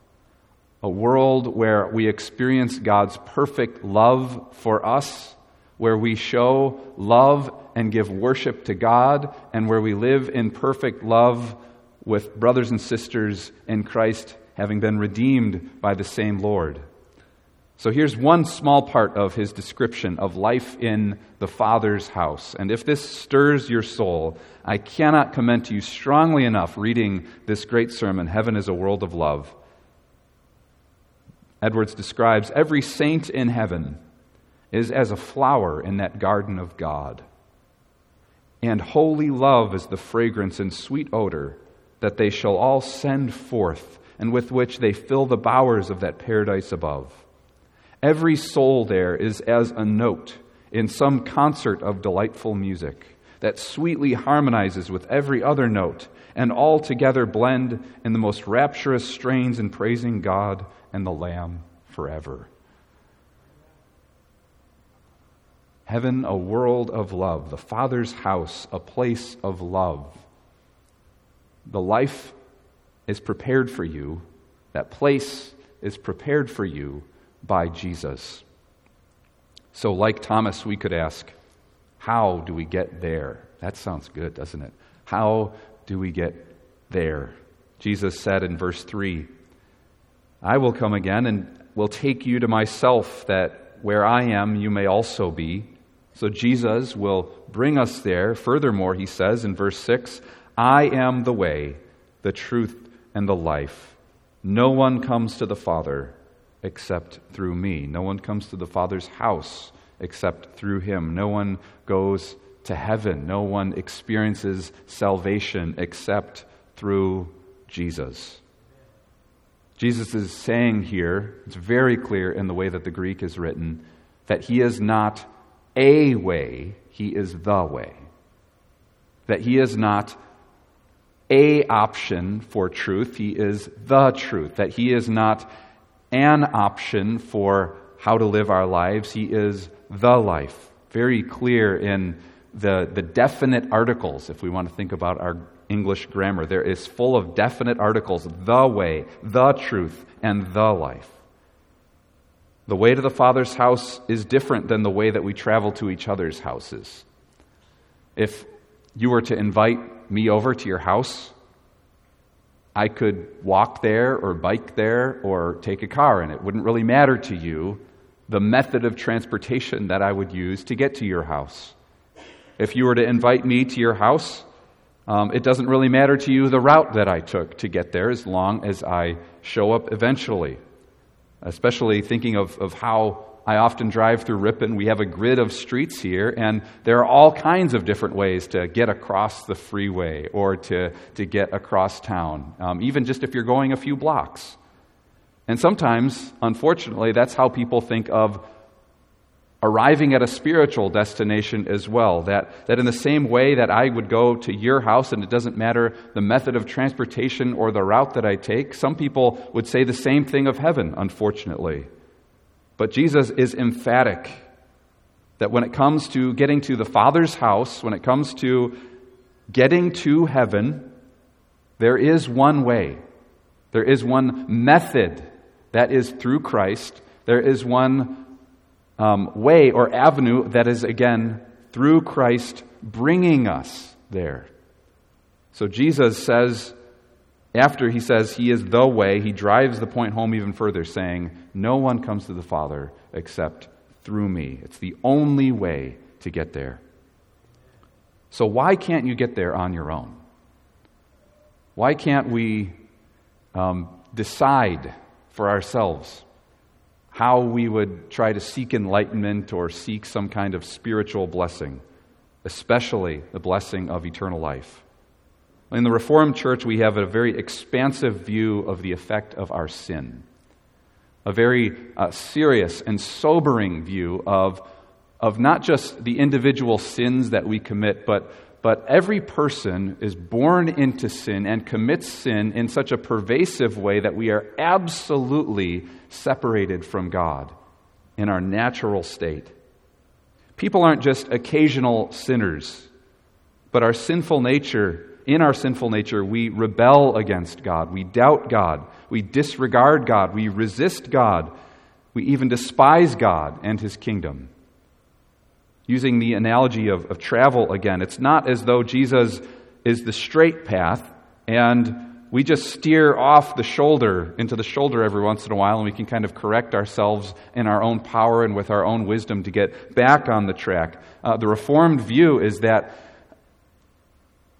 a 0.84 0.88
world 0.88 1.46
where 1.46 1.86
we 1.86 2.08
experience 2.08 2.78
God's 2.78 3.16
perfect 3.24 3.82
love 3.82 4.48
for 4.52 4.84
us, 4.84 5.34
where 5.78 5.96
we 5.96 6.14
show 6.14 6.78
love 6.98 7.50
and 7.74 7.90
give 7.90 8.10
worship 8.10 8.66
to 8.66 8.74
God, 8.74 9.34
and 9.54 9.66
where 9.66 9.80
we 9.80 9.94
live 9.94 10.28
in 10.28 10.50
perfect 10.50 11.02
love 11.02 11.56
with 12.04 12.34
brothers 12.34 12.70
and 12.70 12.80
sisters 12.80 13.52
in 13.66 13.84
Christ, 13.84 14.36
having 14.54 14.80
been 14.80 14.98
redeemed 14.98 15.80
by 15.80 15.94
the 15.94 16.04
same 16.04 16.38
Lord. 16.38 16.80
So 17.76 17.90
here's 17.90 18.16
one 18.16 18.44
small 18.44 18.82
part 18.82 19.16
of 19.16 19.34
his 19.34 19.52
description 19.52 20.18
of 20.18 20.36
life 20.36 20.76
in 20.78 21.18
the 21.40 21.48
Father's 21.48 22.08
house. 22.08 22.54
And 22.56 22.70
if 22.70 22.84
this 22.84 23.04
stirs 23.04 23.68
your 23.68 23.82
soul, 23.82 24.38
I 24.64 24.78
cannot 24.78 25.32
commend 25.32 25.64
to 25.66 25.74
you 25.74 25.80
strongly 25.80 26.44
enough 26.44 26.78
reading 26.78 27.26
this 27.46 27.64
great 27.64 27.90
sermon, 27.90 28.26
Heaven 28.26 28.56
is 28.56 28.68
a 28.68 28.74
World 28.74 29.02
of 29.02 29.12
Love 29.12 29.52
Edwards 31.64 31.94
describes 31.94 32.50
every 32.50 32.82
saint 32.82 33.30
in 33.30 33.48
heaven 33.48 33.96
is 34.70 34.90
as 34.90 35.10
a 35.10 35.16
flower 35.16 35.80
in 35.80 35.96
that 35.96 36.18
garden 36.18 36.58
of 36.58 36.76
God. 36.76 37.24
And 38.62 38.82
holy 38.82 39.30
love 39.30 39.74
is 39.74 39.86
the 39.86 39.96
fragrance 39.96 40.60
and 40.60 40.74
sweet 40.74 41.08
odor 41.10 41.56
that 42.04 42.18
they 42.18 42.28
shall 42.28 42.58
all 42.58 42.82
send 42.82 43.32
forth, 43.32 43.98
and 44.18 44.30
with 44.30 44.52
which 44.52 44.78
they 44.78 44.92
fill 44.92 45.24
the 45.24 45.38
bowers 45.38 45.88
of 45.88 46.00
that 46.00 46.18
paradise 46.18 46.70
above. 46.70 47.10
Every 48.02 48.36
soul 48.36 48.84
there 48.84 49.16
is 49.16 49.40
as 49.40 49.70
a 49.70 49.86
note 49.86 50.36
in 50.70 50.86
some 50.86 51.24
concert 51.24 51.82
of 51.82 52.02
delightful 52.02 52.54
music 52.54 53.06
that 53.40 53.58
sweetly 53.58 54.12
harmonizes 54.12 54.90
with 54.90 55.06
every 55.10 55.42
other 55.42 55.66
note, 55.66 56.06
and 56.36 56.52
all 56.52 56.78
together 56.78 57.24
blend 57.24 57.82
in 58.04 58.12
the 58.12 58.18
most 58.18 58.46
rapturous 58.46 59.08
strains 59.08 59.58
in 59.58 59.70
praising 59.70 60.20
God 60.20 60.66
and 60.92 61.06
the 61.06 61.10
Lamb 61.10 61.60
forever. 61.88 62.48
Heaven, 65.86 66.26
a 66.26 66.36
world 66.36 66.90
of 66.90 67.14
love. 67.14 67.48
The 67.48 67.56
Father's 67.56 68.12
house, 68.12 68.66
a 68.70 68.78
place 68.78 69.38
of 69.42 69.62
love. 69.62 70.06
The 71.66 71.80
life 71.80 72.32
is 73.06 73.20
prepared 73.20 73.70
for 73.70 73.84
you. 73.84 74.22
That 74.72 74.90
place 74.90 75.52
is 75.82 75.96
prepared 75.96 76.50
for 76.50 76.64
you 76.64 77.02
by 77.42 77.68
Jesus. 77.68 78.42
So, 79.72 79.92
like 79.92 80.22
Thomas, 80.22 80.64
we 80.64 80.76
could 80.76 80.92
ask, 80.92 81.30
How 81.98 82.42
do 82.46 82.54
we 82.54 82.64
get 82.64 83.00
there? 83.00 83.40
That 83.60 83.76
sounds 83.76 84.08
good, 84.08 84.34
doesn't 84.34 84.62
it? 84.62 84.72
How 85.04 85.52
do 85.86 85.98
we 85.98 86.10
get 86.10 86.34
there? 86.90 87.34
Jesus 87.78 88.20
said 88.20 88.42
in 88.42 88.56
verse 88.56 88.84
3 88.84 89.26
I 90.42 90.58
will 90.58 90.72
come 90.72 90.92
again 90.92 91.26
and 91.26 91.58
will 91.74 91.88
take 91.88 92.26
you 92.26 92.40
to 92.40 92.48
myself, 92.48 93.26
that 93.26 93.78
where 93.82 94.04
I 94.04 94.24
am, 94.24 94.56
you 94.56 94.70
may 94.70 94.86
also 94.86 95.30
be. 95.30 95.64
So 96.14 96.28
Jesus 96.28 96.94
will 96.94 97.30
bring 97.48 97.78
us 97.78 98.00
there. 98.00 98.34
Furthermore, 98.34 98.94
he 98.94 99.06
says 99.06 99.44
in 99.44 99.56
verse 99.56 99.78
6 99.78 100.20
I 100.56 100.84
am 100.84 101.24
the 101.24 101.32
way, 101.32 101.76
the 102.22 102.32
truth, 102.32 102.88
and 103.14 103.28
the 103.28 103.36
life. 103.36 103.96
No 104.42 104.70
one 104.70 105.00
comes 105.00 105.38
to 105.38 105.46
the 105.46 105.56
Father 105.56 106.14
except 106.62 107.20
through 107.32 107.54
me. 107.54 107.86
No 107.86 108.02
one 108.02 108.18
comes 108.18 108.46
to 108.48 108.56
the 108.56 108.66
Father's 108.66 109.06
house 109.06 109.72
except 110.00 110.56
through 110.56 110.80
him. 110.80 111.14
No 111.14 111.28
one 111.28 111.58
goes 111.86 112.36
to 112.64 112.74
heaven. 112.74 113.26
No 113.26 113.42
one 113.42 113.74
experiences 113.74 114.72
salvation 114.86 115.74
except 115.78 116.44
through 116.76 117.28
Jesus. 117.68 118.40
Jesus 119.76 120.14
is 120.14 120.32
saying 120.32 120.84
here, 120.84 121.34
it's 121.46 121.56
very 121.56 121.96
clear 121.96 122.30
in 122.30 122.46
the 122.46 122.54
way 122.54 122.68
that 122.68 122.84
the 122.84 122.90
Greek 122.90 123.22
is 123.22 123.38
written, 123.38 123.84
that 124.26 124.44
he 124.44 124.60
is 124.60 124.80
not 124.80 125.24
a 125.76 126.14
way, 126.14 126.76
he 126.90 127.08
is 127.08 127.38
the 127.40 127.64
way. 127.64 127.92
That 129.26 129.40
he 129.40 129.58
is 129.58 129.76
not 129.76 130.16
a 131.34 131.64
option 131.66 132.40
for 132.40 132.68
truth, 132.68 133.16
he 133.16 133.30
is 133.30 133.68
the 133.86 134.12
truth. 134.12 134.56
That 134.56 134.70
he 134.70 134.92
is 134.92 135.08
not 135.08 135.50
an 136.12 136.44
option 136.44 137.18
for 137.18 137.76
how 137.98 138.18
to 138.18 138.24
live 138.24 138.50
our 138.50 138.66
lives, 138.66 139.10
he 139.12 139.24
is 139.24 139.68
the 139.90 140.16
life. 140.16 140.70
Very 140.90 141.24
clear 141.24 141.76
in 141.76 142.20
the, 142.52 142.88
the 142.92 143.02
definite 143.02 143.72
articles, 143.72 144.30
if 144.30 144.42
we 144.42 144.48
want 144.48 144.68
to 144.68 144.74
think 144.74 144.92
about 144.92 145.20
our 145.20 145.36
English 145.68 146.06
grammar. 146.06 146.46
There 146.46 146.62
is 146.62 146.86
full 146.86 147.16
of 147.16 147.34
definite 147.34 147.80
articles 147.80 148.28
the 148.44 148.66
way, 148.68 149.06
the 149.22 149.54
truth, 149.54 150.04
and 150.22 150.52
the 150.52 150.72
life. 150.72 151.10
The 152.68 152.76
way 152.76 152.94
to 152.94 153.00
the 153.00 153.10
Father's 153.10 153.54
house 153.54 154.00
is 154.06 154.24
different 154.24 154.68
than 154.68 154.84
the 154.84 154.90
way 154.90 155.10
that 155.10 155.24
we 155.24 155.34
travel 155.34 155.72
to 155.72 155.90
each 155.90 156.06
other's 156.06 156.38
houses. 156.38 157.04
If 158.14 158.44
you 158.96 159.10
were 159.10 159.22
to 159.22 159.36
invite 159.36 160.10
me 160.10 160.28
over 160.28 160.54
to 160.54 160.68
your 160.68 160.78
house, 160.78 161.30
I 162.76 162.88
could 162.88 163.44
walk 163.44 163.82
there 163.82 164.16
or 164.16 164.34
bike 164.34 164.74
there 164.74 165.20
or 165.22 165.58
take 165.62 165.82
a 165.82 165.86
car, 165.86 166.22
and 166.22 166.32
it 166.32 166.42
wouldn't 166.42 166.64
really 166.64 166.82
matter 166.82 167.16
to 167.16 167.34
you 167.36 167.80
the 168.28 168.40
method 168.40 168.84
of 168.84 168.96
transportation 168.96 169.88
that 169.88 170.02
I 170.02 170.10
would 170.10 170.32
use 170.32 170.64
to 170.64 170.74
get 170.74 170.96
to 170.96 171.06
your 171.06 171.22
house. 171.22 171.74
If 172.58 172.74
you 172.74 172.86
were 172.86 172.94
to 172.94 173.04
invite 173.04 173.44
me 173.44 173.64
to 173.64 173.80
your 173.80 173.94
house, 173.94 174.44
um, 175.06 175.32
it 175.32 175.42
doesn't 175.42 175.66
really 175.66 175.88
matter 175.88 176.16
to 176.16 176.32
you 176.32 176.48
the 176.48 176.60
route 176.60 176.94
that 176.94 177.08
I 177.08 177.20
took 177.20 177.58
to 177.58 177.68
get 177.68 177.92
there 177.92 178.10
as 178.10 178.26
long 178.26 178.64
as 178.64 178.82
I 178.82 179.16
show 179.42 179.72
up 179.72 179.92
eventually. 179.92 180.58
Especially 181.42 182.00
thinking 182.00 182.36
of, 182.36 182.58
of 182.58 182.72
how 182.72 183.26
I 183.46 183.56
often 183.56 183.90
drive 183.90 184.22
through 184.22 184.38
Ripon. 184.38 184.76
We 184.76 184.86
have 184.86 185.00
a 185.00 185.04
grid 185.04 185.38
of 185.38 185.52
streets 185.52 186.00
here, 186.00 186.32
and 186.36 186.62
there 186.84 186.98
are 186.98 187.06
all 187.06 187.30
kinds 187.32 187.74
of 187.74 187.84
different 187.84 188.14
ways 188.14 188.46
to 188.48 188.66
get 188.66 188.88
across 188.88 189.44
the 189.44 189.54
freeway 189.54 190.28
or 190.32 190.56
to, 190.56 190.92
to 191.16 191.26
get 191.26 191.52
across 191.52 192.00
town, 192.00 192.54
um, 192.58 192.82
even 192.82 193.04
just 193.04 193.22
if 193.22 193.34
you're 193.34 193.44
going 193.44 193.72
a 193.72 193.76
few 193.76 193.96
blocks. 193.96 194.56
And 195.46 195.60
sometimes, 195.60 196.32
unfortunately, 196.40 197.12
that's 197.12 197.34
how 197.34 197.50
people 197.50 197.82
think 197.82 198.08
of 198.08 198.42
arriving 199.62 200.14
at 200.14 200.22
a 200.22 200.26
spiritual 200.26 200.90
destination 200.90 201.66
as 201.68 201.88
well. 201.88 202.22
That, 202.22 202.66
that 202.66 202.78
in 202.78 202.84
the 202.84 202.92
same 202.92 203.28
way 203.28 203.54
that 203.56 203.70
I 203.70 203.88
would 203.88 204.10
go 204.10 204.36
to 204.36 204.54
your 204.54 204.80
house 204.80 205.12
and 205.12 205.22
it 205.22 205.30
doesn't 205.30 205.56
matter 205.56 205.94
the 206.14 206.20
method 206.20 206.54
of 206.54 206.66
transportation 206.66 207.54
or 207.54 207.72
the 207.72 207.82
route 207.82 208.14
that 208.14 208.26
I 208.26 208.36
take, 208.36 208.74
some 208.74 208.94
people 208.94 209.50
would 209.54 209.66
say 209.66 209.84
the 209.84 209.94
same 209.94 210.26
thing 210.26 210.46
of 210.46 210.58
heaven, 210.58 210.94
unfortunately. 210.96 211.86
But 212.76 212.90
Jesus 212.90 213.30
is 213.30 213.54
emphatic 213.54 214.30
that 215.38 215.50
when 215.50 215.64
it 215.64 215.72
comes 215.72 216.08
to 216.08 216.32
getting 216.34 216.60
to 216.62 216.76
the 216.76 216.84
Father's 216.84 217.34
house, 217.34 217.82
when 217.82 217.92
it 217.92 218.02
comes 218.02 218.34
to 218.34 218.76
getting 219.50 219.92
to 219.92 220.26
heaven, 220.26 220.92
there 221.78 221.96
is 221.96 222.28
one 222.28 222.64
way. 222.64 222.98
There 223.72 223.82
is 223.82 224.04
one 224.04 224.46
method 224.64 225.22
that 225.72 225.92
is 225.92 226.10
through 226.10 226.40
Christ. 226.40 227.00
There 227.26 227.40
is 227.40 227.64
one 227.64 228.24
um, 228.98 229.32
way 229.34 229.70
or 229.70 229.92
avenue 229.92 230.48
that 230.50 230.68
is, 230.68 230.84
again, 230.84 231.40
through 231.72 232.02
Christ 232.02 232.62
bringing 232.82 233.48
us 233.48 233.94
there. 234.10 234.46
So 235.52 235.66
Jesus 235.66 236.24
says, 236.24 236.72
after 237.54 237.88
he 237.90 238.00
says 238.00 238.34
he 238.34 238.50
is 238.50 238.64
the 238.64 238.86
way, 238.86 239.20
he 239.20 239.32
drives 239.32 239.78
the 239.78 239.86
point 239.86 240.14
home 240.14 240.34
even 240.34 240.52
further, 240.52 240.84
saying, 240.84 241.30
No 241.52 241.76
one 241.76 242.02
comes 242.02 242.26
to 242.26 242.34
the 242.34 242.42
Father 242.42 242.92
except 243.12 243.68
through 244.02 244.28
me. 244.28 244.60
It's 244.62 244.78
the 244.78 244.96
only 245.04 245.52
way 245.52 245.96
to 246.20 246.30
get 246.30 246.52
there. 246.52 246.80
So, 248.30 248.46
why 248.46 248.74
can't 248.74 249.06
you 249.06 249.14
get 249.14 249.36
there 249.36 249.54
on 249.54 249.72
your 249.72 249.92
own? 249.92 250.16
Why 251.76 251.94
can't 251.94 252.28
we 252.28 252.72
um, 253.54 253.88
decide 254.14 254.94
for 255.30 255.48
ourselves 255.48 256.22
how 257.10 257.40
we 257.40 257.68
would 257.68 258.10
try 258.10 258.32
to 258.32 258.40
seek 258.40 258.74
enlightenment 258.74 259.52
or 259.52 259.70
seek 259.70 260.04
some 260.04 260.28
kind 260.28 260.54
of 260.54 260.64
spiritual 260.64 261.28
blessing, 261.28 261.80
especially 262.44 263.22
the 263.32 263.38
blessing 263.38 263.88
of 263.88 264.04
eternal 264.04 264.40
life. 264.40 264.82
In 265.74 265.82
the 265.82 265.90
Reformed 265.90 266.36
Church, 266.36 266.64
we 266.64 266.78
have 266.78 266.96
a 266.96 267.04
very 267.04 267.36
expansive 267.36 268.20
view 268.20 268.60
of 268.60 268.80
the 268.80 268.92
effect 268.92 269.34
of 269.34 269.50
our 269.50 269.66
sin, 269.66 270.22
a 271.26 271.32
very 271.32 271.76
uh, 271.96 272.12
serious 272.12 272.80
and 272.80 273.00
sobering 273.00 273.84
view 273.84 274.22
of, 274.24 274.62
of 275.18 275.40
not 275.40 275.62
just 275.62 276.04
the 276.04 276.20
individual 276.20 276.78
sins 276.78 277.30
that 277.30 277.44
we 277.46 277.58
commit, 277.58 278.06
but 278.06 278.32
but 278.62 278.86
every 278.88 279.20
person 279.20 279.98
is 280.00 280.14
born 280.14 280.70
into 280.70 281.10
sin 281.10 281.46
and 281.46 281.66
commits 281.66 282.08
sin 282.08 282.52
in 282.52 282.68
such 282.68 282.92
a 282.92 282.96
pervasive 282.96 283.76
way 283.76 284.00
that 284.00 284.14
we 284.14 284.30
are 284.30 284.46
absolutely 284.58 285.84
separated 286.08 286.82
from 286.82 287.10
God 287.10 287.52
in 288.16 288.30
our 288.30 288.40
natural 288.40 289.02
state. 289.02 289.46
People 290.56 290.82
aren't 290.82 291.02
just 291.02 291.28
occasional 291.28 292.10
sinners. 292.12 292.88
But 293.70 293.82
our 293.82 293.92
sinful 293.92 294.40
nature, 294.40 295.13
in 295.26 295.42
our 295.42 295.54
sinful 295.54 295.90
nature, 295.90 296.24
we 296.24 296.48
rebel 296.48 297.16
against 297.16 297.62
God. 297.62 297.92
We 297.92 298.04
doubt 298.04 298.48
God. 298.48 298.86
We 299.10 299.22
disregard 299.22 300.06
God. 300.06 300.34
We 300.34 300.48
resist 300.48 301.10
God. 301.10 301.50
We 302.12 302.24
even 302.26 302.48
despise 302.48 303.14
God 303.14 303.60
and 303.62 303.80
His 303.80 303.96
kingdom. 303.96 304.48
Using 305.86 306.18
the 306.18 306.34
analogy 306.34 306.88
of, 306.88 307.10
of 307.10 307.18
travel 307.18 307.72
again, 307.72 308.02
it's 308.02 308.18
not 308.18 308.48
as 308.48 308.64
though 308.64 308.82
Jesus 308.82 309.40
is 309.84 310.04
the 310.04 310.12
straight 310.12 310.64
path 310.64 311.02
and 311.46 312.14
we 312.30 312.42
just 312.42 312.70
steer 312.70 313.16
off 313.16 313.54
the 313.54 313.62
shoulder 313.62 314.34
into 314.38 314.56
the 314.56 314.64
shoulder 314.64 315.04
every 315.04 315.22
once 315.22 315.46
in 315.46 315.52
a 315.52 315.54
while 315.54 315.76
and 315.76 315.84
we 315.84 315.92
can 315.92 316.06
kind 316.06 316.24
of 316.24 316.34
correct 316.34 316.74
ourselves 316.74 317.32
in 317.54 317.68
our 317.68 317.80
own 317.80 318.00
power 318.00 318.44
and 318.44 318.56
with 318.56 318.70
our 318.70 318.84
own 318.84 319.06
wisdom 319.06 319.44
to 319.44 319.52
get 319.52 319.94
back 319.94 320.28
on 320.28 320.46
the 320.46 320.52
track. 320.52 321.00
Uh, 321.22 321.36
the 321.36 321.46
Reformed 321.46 322.00
view 322.00 322.40
is 322.40 322.58
that, 322.60 322.96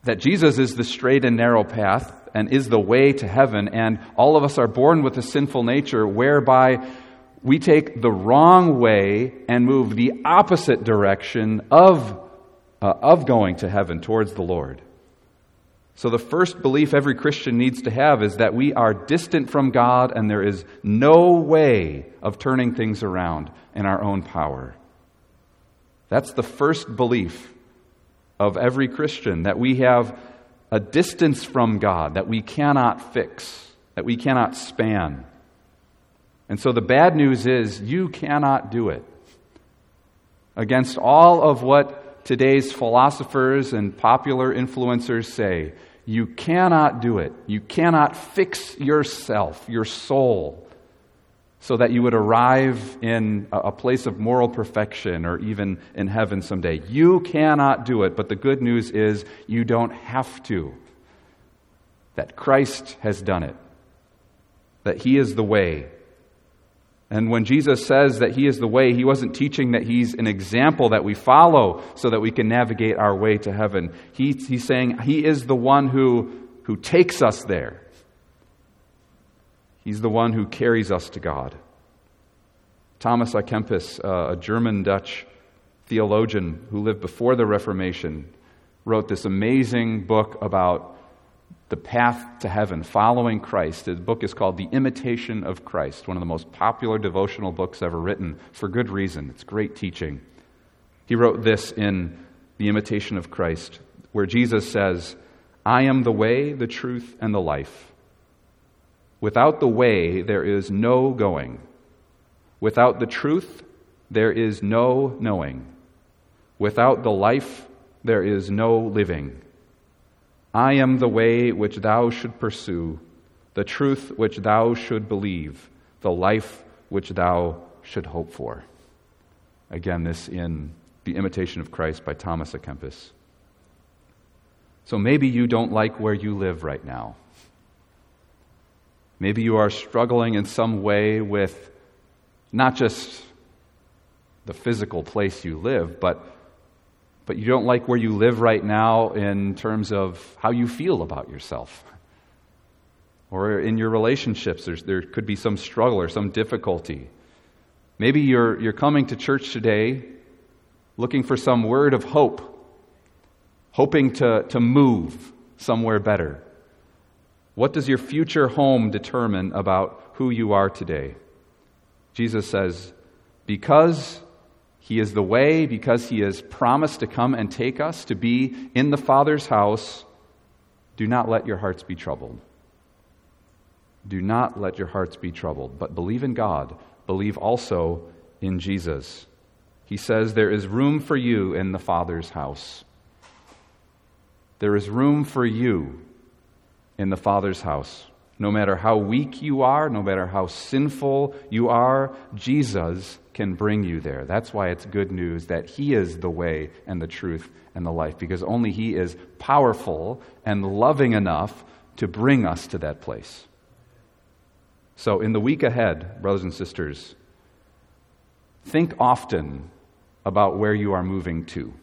that 0.05 0.19
Jesus 0.19 0.59
is 0.59 0.75
the 0.75 0.85
straight 0.85 1.25
and 1.25 1.37
narrow 1.37 1.65
path 1.65 2.13
and 2.35 2.53
is 2.53 2.69
the 2.69 2.81
way 2.81 3.13
to 3.13 3.29
heaven, 3.29 3.69
and 3.69 3.99
all 4.17 4.37
of 4.37 4.45
us 4.45 4.59
are 4.59 4.67
born 4.67 5.03
with 5.03 5.17
a 5.17 5.23
sinful 5.23 5.63
nature 5.63 6.07
whereby 6.07 6.91
we 7.43 7.59
take 7.59 8.01
the 8.01 8.11
wrong 8.11 8.81
way 8.81 9.33
and 9.49 9.65
move 9.65 9.95
the 9.95 10.13
opposite 10.25 10.83
direction 10.83 11.63
of, 11.71 12.21
uh, 12.83 12.87
of 13.03 13.27
going 13.27 13.57
to 13.57 13.69
heaven 13.69 14.01
towards 14.01 14.33
the 14.33 14.43
Lord. 14.43 14.81
So, 15.97 16.11
the 16.11 16.19
first 16.19 16.61
belief 16.61 16.93
every 16.93 17.15
Christian 17.15 17.57
needs 17.57 17.83
to 17.83 17.91
have 17.91 18.23
is 18.25 18.39
that 18.39 18.53
we 18.53 18.73
are 18.73 18.93
distant 18.93 19.49
from 19.49 19.71
God 19.71 20.13
and 20.17 20.29
there 20.29 20.43
is 20.43 20.65
no 20.83 21.35
way 21.35 22.07
of 22.21 22.41
turning 22.41 22.75
things 22.75 23.05
around 23.05 23.49
in 23.77 23.87
our 23.87 24.03
own 24.03 24.23
power. 24.23 24.75
That's 26.09 26.33
the 26.33 26.43
first 26.43 26.97
belief 26.97 27.54
of 28.39 28.57
every 28.57 28.89
Christian 28.89 29.45
that 29.45 29.59
we 29.59 29.77
have 29.77 30.19
a 30.71 30.81
distance 30.81 31.45
from 31.45 31.79
God 31.79 32.15
that 32.15 32.27
we 32.27 32.43
cannot 32.43 33.13
fix, 33.13 33.73
that 33.95 34.05
we 34.05 34.17
cannot 34.17 34.57
span. 34.57 35.25
And 36.49 36.59
so 36.59 36.73
the 36.73 36.81
bad 36.81 37.17
news 37.17 37.47
is 37.47 37.81
you 37.81 38.09
cannot 38.09 38.71
do 38.71 38.89
it. 38.89 39.05
Against 40.57 40.99
all 40.99 41.43
of 41.49 41.63
what 41.63 42.25
today's 42.25 42.73
philosophers 42.73 43.73
and 43.73 43.97
popular 43.97 44.55
influencers 44.55 45.27
say, 45.27 45.73
you 46.07 46.27
cannot 46.27 47.01
do 47.01 47.19
it. 47.19 47.33
You 47.47 47.61
cannot 47.61 48.17
fix 48.17 48.79
yourself, 48.79 49.65
your 49.69 49.85
soul, 49.85 50.64
so 51.65 51.79
that 51.79 51.91
you 51.91 52.03
would 52.03 52.13
arrive 52.13 52.99
in 53.01 53.49
a 53.51 53.73
place 53.73 54.05
of 54.05 54.19
moral 54.19 54.51
perfection 54.51 55.25
or 55.25 55.39
even 55.39 55.79
in 55.95 56.09
heaven 56.09 56.43
someday. 56.43 56.79
You 56.91 57.21
cannot 57.21 57.87
do 57.87 58.03
it, 58.03 58.15
but 58.15 58.29
the 58.29 58.37
good 58.37 58.61
news 58.61 58.91
is 58.91 59.25
you 59.47 59.65
don't 59.65 59.89
have 59.89 60.43
to. 60.43 60.75
That 62.17 62.37
Christ 62.37 62.99
has 63.01 63.23
done 63.23 63.45
it, 63.45 63.57
that 64.83 64.99
He 64.99 65.17
is 65.17 65.37
the 65.37 65.43
way. 65.43 65.87
And 67.09 67.31
when 67.31 67.47
Jesus 67.47 67.87
says 67.87 68.19
that 68.19 68.33
He 68.33 68.47
is 68.47 68.59
the 68.59 68.69
way, 68.69 68.93
He 68.93 69.07
wasn't 69.07 69.35
teaching 69.35 69.73
that 69.73 69.85
He's 69.85 70.13
an 70.13 70.27
example 70.27 70.91
that 70.91 71.03
we 71.03 71.15
follow 71.15 71.83
so 71.95 72.11
that 72.11 72.21
we 72.21 72.31
can 72.31 72.47
navigate 72.47 72.99
our 72.99 73.17
way 73.17 73.39
to 73.39 73.51
heaven. 73.51 73.95
He, 74.13 74.33
he's 74.35 74.67
saying 74.67 74.99
He 74.99 75.25
is 75.25 75.47
the 75.47 75.57
one 75.57 75.89
who, 75.89 76.31
who 76.65 76.77
takes 76.77 77.23
us 77.23 77.43
there. 77.45 77.84
He's 79.85 80.01
the 80.01 80.09
one 80.09 80.33
who 80.33 80.47
carries 80.47 80.91
us 80.91 81.11
to 81.11 81.21
God. 81.21 81.55
Thomas 82.99 83.35
à 83.35 83.43
Kempis, 83.43 84.01
a 84.03 84.35
German 84.37 84.83
Dutch 84.83 85.27
theologian 85.87 86.67
who 86.71 86.83
lived 86.83 87.03
before 87.03 87.37
the 87.37 87.45
Reformation, 87.45 88.33
wrote 88.87 89.09
this 89.09 89.27
amazing 89.27 90.07
book 90.07 90.39
about 90.41 90.97
the 91.69 91.77
path 91.77 92.41
to 92.41 92.49
heaven, 92.49 92.83
following 92.83 93.41
Christ. 93.41 93.87
His 93.87 93.99
book 93.99 94.23
is 94.23 94.35
called 94.35 94.57
The 94.57 94.69
Imitation 94.73 95.45
of 95.45 95.65
Christ, 95.65 96.07
one 96.07 96.17
of 96.17 96.21
the 96.21 96.27
most 96.27 96.53
popular 96.53 96.99
devotional 96.99 97.53
books 97.53 97.83
ever 97.83 97.99
written, 97.99 98.39
for 98.53 98.69
good 98.69 98.91
reason. 98.91 99.31
It's 99.31 99.45
great 99.45 99.77
teaching. 99.77 100.21
He 101.07 101.15
wrote 101.15 101.43
this 101.43 101.73
in 101.73 102.19
The 102.59 102.69
Imitation 102.69 103.17
of 103.19 103.31
Christ, 103.31 103.81
where 104.13 104.27
Jesus 104.27 104.71
says, 104.71 105.17
I 105.67 105.83
am 105.83 106.03
the 106.03 106.13
way, 106.13 106.53
the 106.53 106.67
truth, 106.67 107.17
and 107.21 107.35
the 107.35 107.41
life. 107.41 107.93
Without 109.21 109.61
the 109.61 109.69
way, 109.69 110.23
there 110.23 110.45
is 110.45 110.71
no 110.71 111.11
going. 111.11 111.59
Without 112.61 113.01
the 113.01 113.07
truth, 113.07 113.63
there 114.11 114.33
is 114.33 114.63
no 114.63 115.17
knowing. 115.21 115.67
Without 116.59 117.03
the 117.03 117.11
life, 117.11 117.67
there 118.05 118.23
is 118.23 118.51
no 118.51 118.79
living. 118.79 119.41
I 120.53 120.75
am 120.75 120.99
the 120.99 121.09
way 121.09 121.53
which 121.53 121.77
thou 121.77 122.11
should 122.11 122.39
pursue, 122.39 123.01
the 123.55 123.65
truth 123.65 124.13
which 124.17 124.37
thou 124.39 124.75
should 124.75 125.09
believe, 125.09 125.69
the 126.01 126.13
life 126.13 126.63
which 126.91 127.11
thou 127.11 127.61
should 127.83 128.07
hope 128.07 128.33
for. 128.33 128.65
Again, 129.71 130.05
this 130.05 130.29
in 130.29 130.71
The 131.05 131.17
Imitation 131.17 131.61
of 131.61 131.71
Christ 131.71 132.05
by 132.05 132.15
Thomas 132.15 132.53
à 132.53 132.61
Kempis. 132.61 133.11
So 134.85 134.99
maybe 134.99 135.27
you 135.27 135.47
don't 135.47 135.73
like 135.73 135.99
where 135.99 136.15
you 136.15 136.37
live 136.37 136.63
right 136.63 136.85
now. 136.85 137.17
Maybe 139.19 139.43
you 139.43 139.57
are 139.57 139.71
struggling 139.71 140.35
in 140.35 140.45
some 140.45 140.83
way 140.83 141.21
with 141.21 141.71
not 142.53 142.77
just 142.77 143.23
the 144.47 144.55
physical 144.55 145.03
place 145.03 145.45
you 145.45 145.59
live, 145.59 146.01
but, 146.01 146.25
but 147.27 147.37
you 147.37 147.47
don't 147.47 147.65
like 147.65 147.89
where 147.89 147.99
you 147.99 148.15
live 148.17 148.41
right 148.41 148.63
now 148.63 149.11
in 149.11 149.55
terms 149.55 149.93
of 149.93 150.37
how 150.39 150.51
you 150.51 150.69
feel 150.69 151.03
about 151.03 151.31
yourself. 151.31 151.85
Or 153.31 153.59
in 153.59 153.79
your 153.79 153.91
relationships, 153.91 154.69
there 154.83 155.03
could 155.03 155.27
be 155.27 155.37
some 155.37 155.57
struggle 155.57 155.99
or 155.99 156.09
some 156.09 156.31
difficulty. 156.31 157.09
Maybe 157.99 158.21
you're, 158.21 158.61
you're 158.61 158.73
coming 158.73 159.07
to 159.07 159.17
church 159.17 159.53
today 159.53 160.05
looking 160.97 161.23
for 161.23 161.37
some 161.37 161.65
word 161.65 161.95
of 161.95 162.05
hope, 162.05 162.41
hoping 163.73 164.13
to, 164.15 164.45
to 164.51 164.61
move 164.61 165.33
somewhere 165.57 165.99
better. 165.99 166.43
What 167.55 167.73
does 167.73 167.89
your 167.89 167.99
future 167.99 168.49
home 168.49 168.91
determine 168.91 169.53
about 169.53 170.13
who 170.15 170.31
you 170.31 170.53
are 170.53 170.69
today? 170.69 171.15
Jesus 172.13 172.49
says, 172.49 172.93
Because 173.47 174.21
He 174.81 174.99
is 174.99 175.15
the 175.15 175.23
way, 175.23 175.67
because 175.67 176.09
He 176.09 176.21
has 176.21 176.43
promised 176.43 177.01
to 177.01 177.07
come 177.07 177.35
and 177.35 177.51
take 177.51 177.81
us 177.81 178.05
to 178.07 178.15
be 178.15 178.55
in 178.75 178.91
the 178.91 178.97
Father's 178.97 179.47
house, 179.47 180.05
do 180.97 181.07
not 181.07 181.29
let 181.29 181.47
your 181.47 181.57
hearts 181.57 181.83
be 181.83 181.95
troubled. 181.95 182.41
Do 184.07 184.21
not 184.21 184.61
let 184.61 184.79
your 184.79 184.89
hearts 184.89 185.17
be 185.17 185.33
troubled, 185.33 185.79
but 185.79 185.95
believe 185.95 186.25
in 186.25 186.35
God. 186.35 186.77
Believe 187.07 187.39
also 187.39 188.03
in 188.41 188.59
Jesus. 188.59 189.27
He 189.87 189.97
says, 189.97 190.35
There 190.35 190.51
is 190.51 190.67
room 190.67 191.01
for 191.01 191.17
you 191.17 191.55
in 191.55 191.73
the 191.73 191.79
Father's 191.79 192.31
house. 192.31 192.85
There 194.59 194.77
is 194.77 194.89
room 194.89 195.25
for 195.25 195.47
you 195.47 196.01
in 196.99 197.11
the 197.11 197.17
Father's 197.17 197.61
house. 197.61 198.07
No 198.39 198.51
matter 198.51 198.77
how 198.77 198.97
weak 198.97 199.43
you 199.43 199.63
are, 199.63 199.89
no 199.89 200.03
matter 200.03 200.27
how 200.27 200.49
sinful 200.49 201.35
you 201.51 201.69
are, 201.69 202.15
Jesus 202.35 203.19
can 203.33 203.55
bring 203.55 203.85
you 203.85 204.01
there. 204.01 204.25
That's 204.25 204.53
why 204.53 204.71
it's 204.71 204.87
good 204.87 205.13
news 205.13 205.47
that 205.47 205.71
He 205.71 205.95
is 205.95 206.19
the 206.19 206.31
way 206.31 206.71
and 206.87 207.01
the 207.01 207.07
truth 207.07 207.49
and 207.75 207.87
the 207.87 207.93
life, 207.93 208.19
because 208.19 208.43
only 208.43 208.73
He 208.73 208.95
is 208.95 209.17
powerful 209.39 210.21
and 210.45 210.67
loving 210.67 211.13
enough 211.13 211.65
to 211.97 212.09
bring 212.09 212.45
us 212.45 212.67
to 212.69 212.79
that 212.79 213.01
place. 213.01 213.45
So, 214.97 215.21
in 215.21 215.33
the 215.33 215.41
week 215.41 215.63
ahead, 215.63 216.23
brothers 216.23 216.43
and 216.43 216.55
sisters, 216.55 217.15
think 218.65 218.95
often 218.99 219.71
about 220.25 220.59
where 220.59 220.75
you 220.75 220.93
are 220.93 221.03
moving 221.03 221.45
to. 221.47 221.75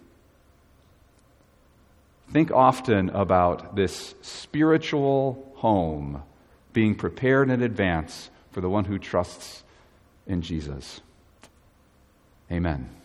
Think 2.32 2.50
often 2.52 3.10
about 3.10 3.76
this 3.76 4.16
spiritual 4.22 5.52
home 5.56 6.24
being 6.72 6.96
prepared 6.96 7.50
in 7.50 7.62
advance 7.62 8.30
for 8.52 8.62
the 8.62 8.70
one 8.70 8.86
who 8.86 8.98
trusts 8.98 9.64
in 10.26 10.42
Jesus. 10.42 11.02
Amen. 12.50 13.01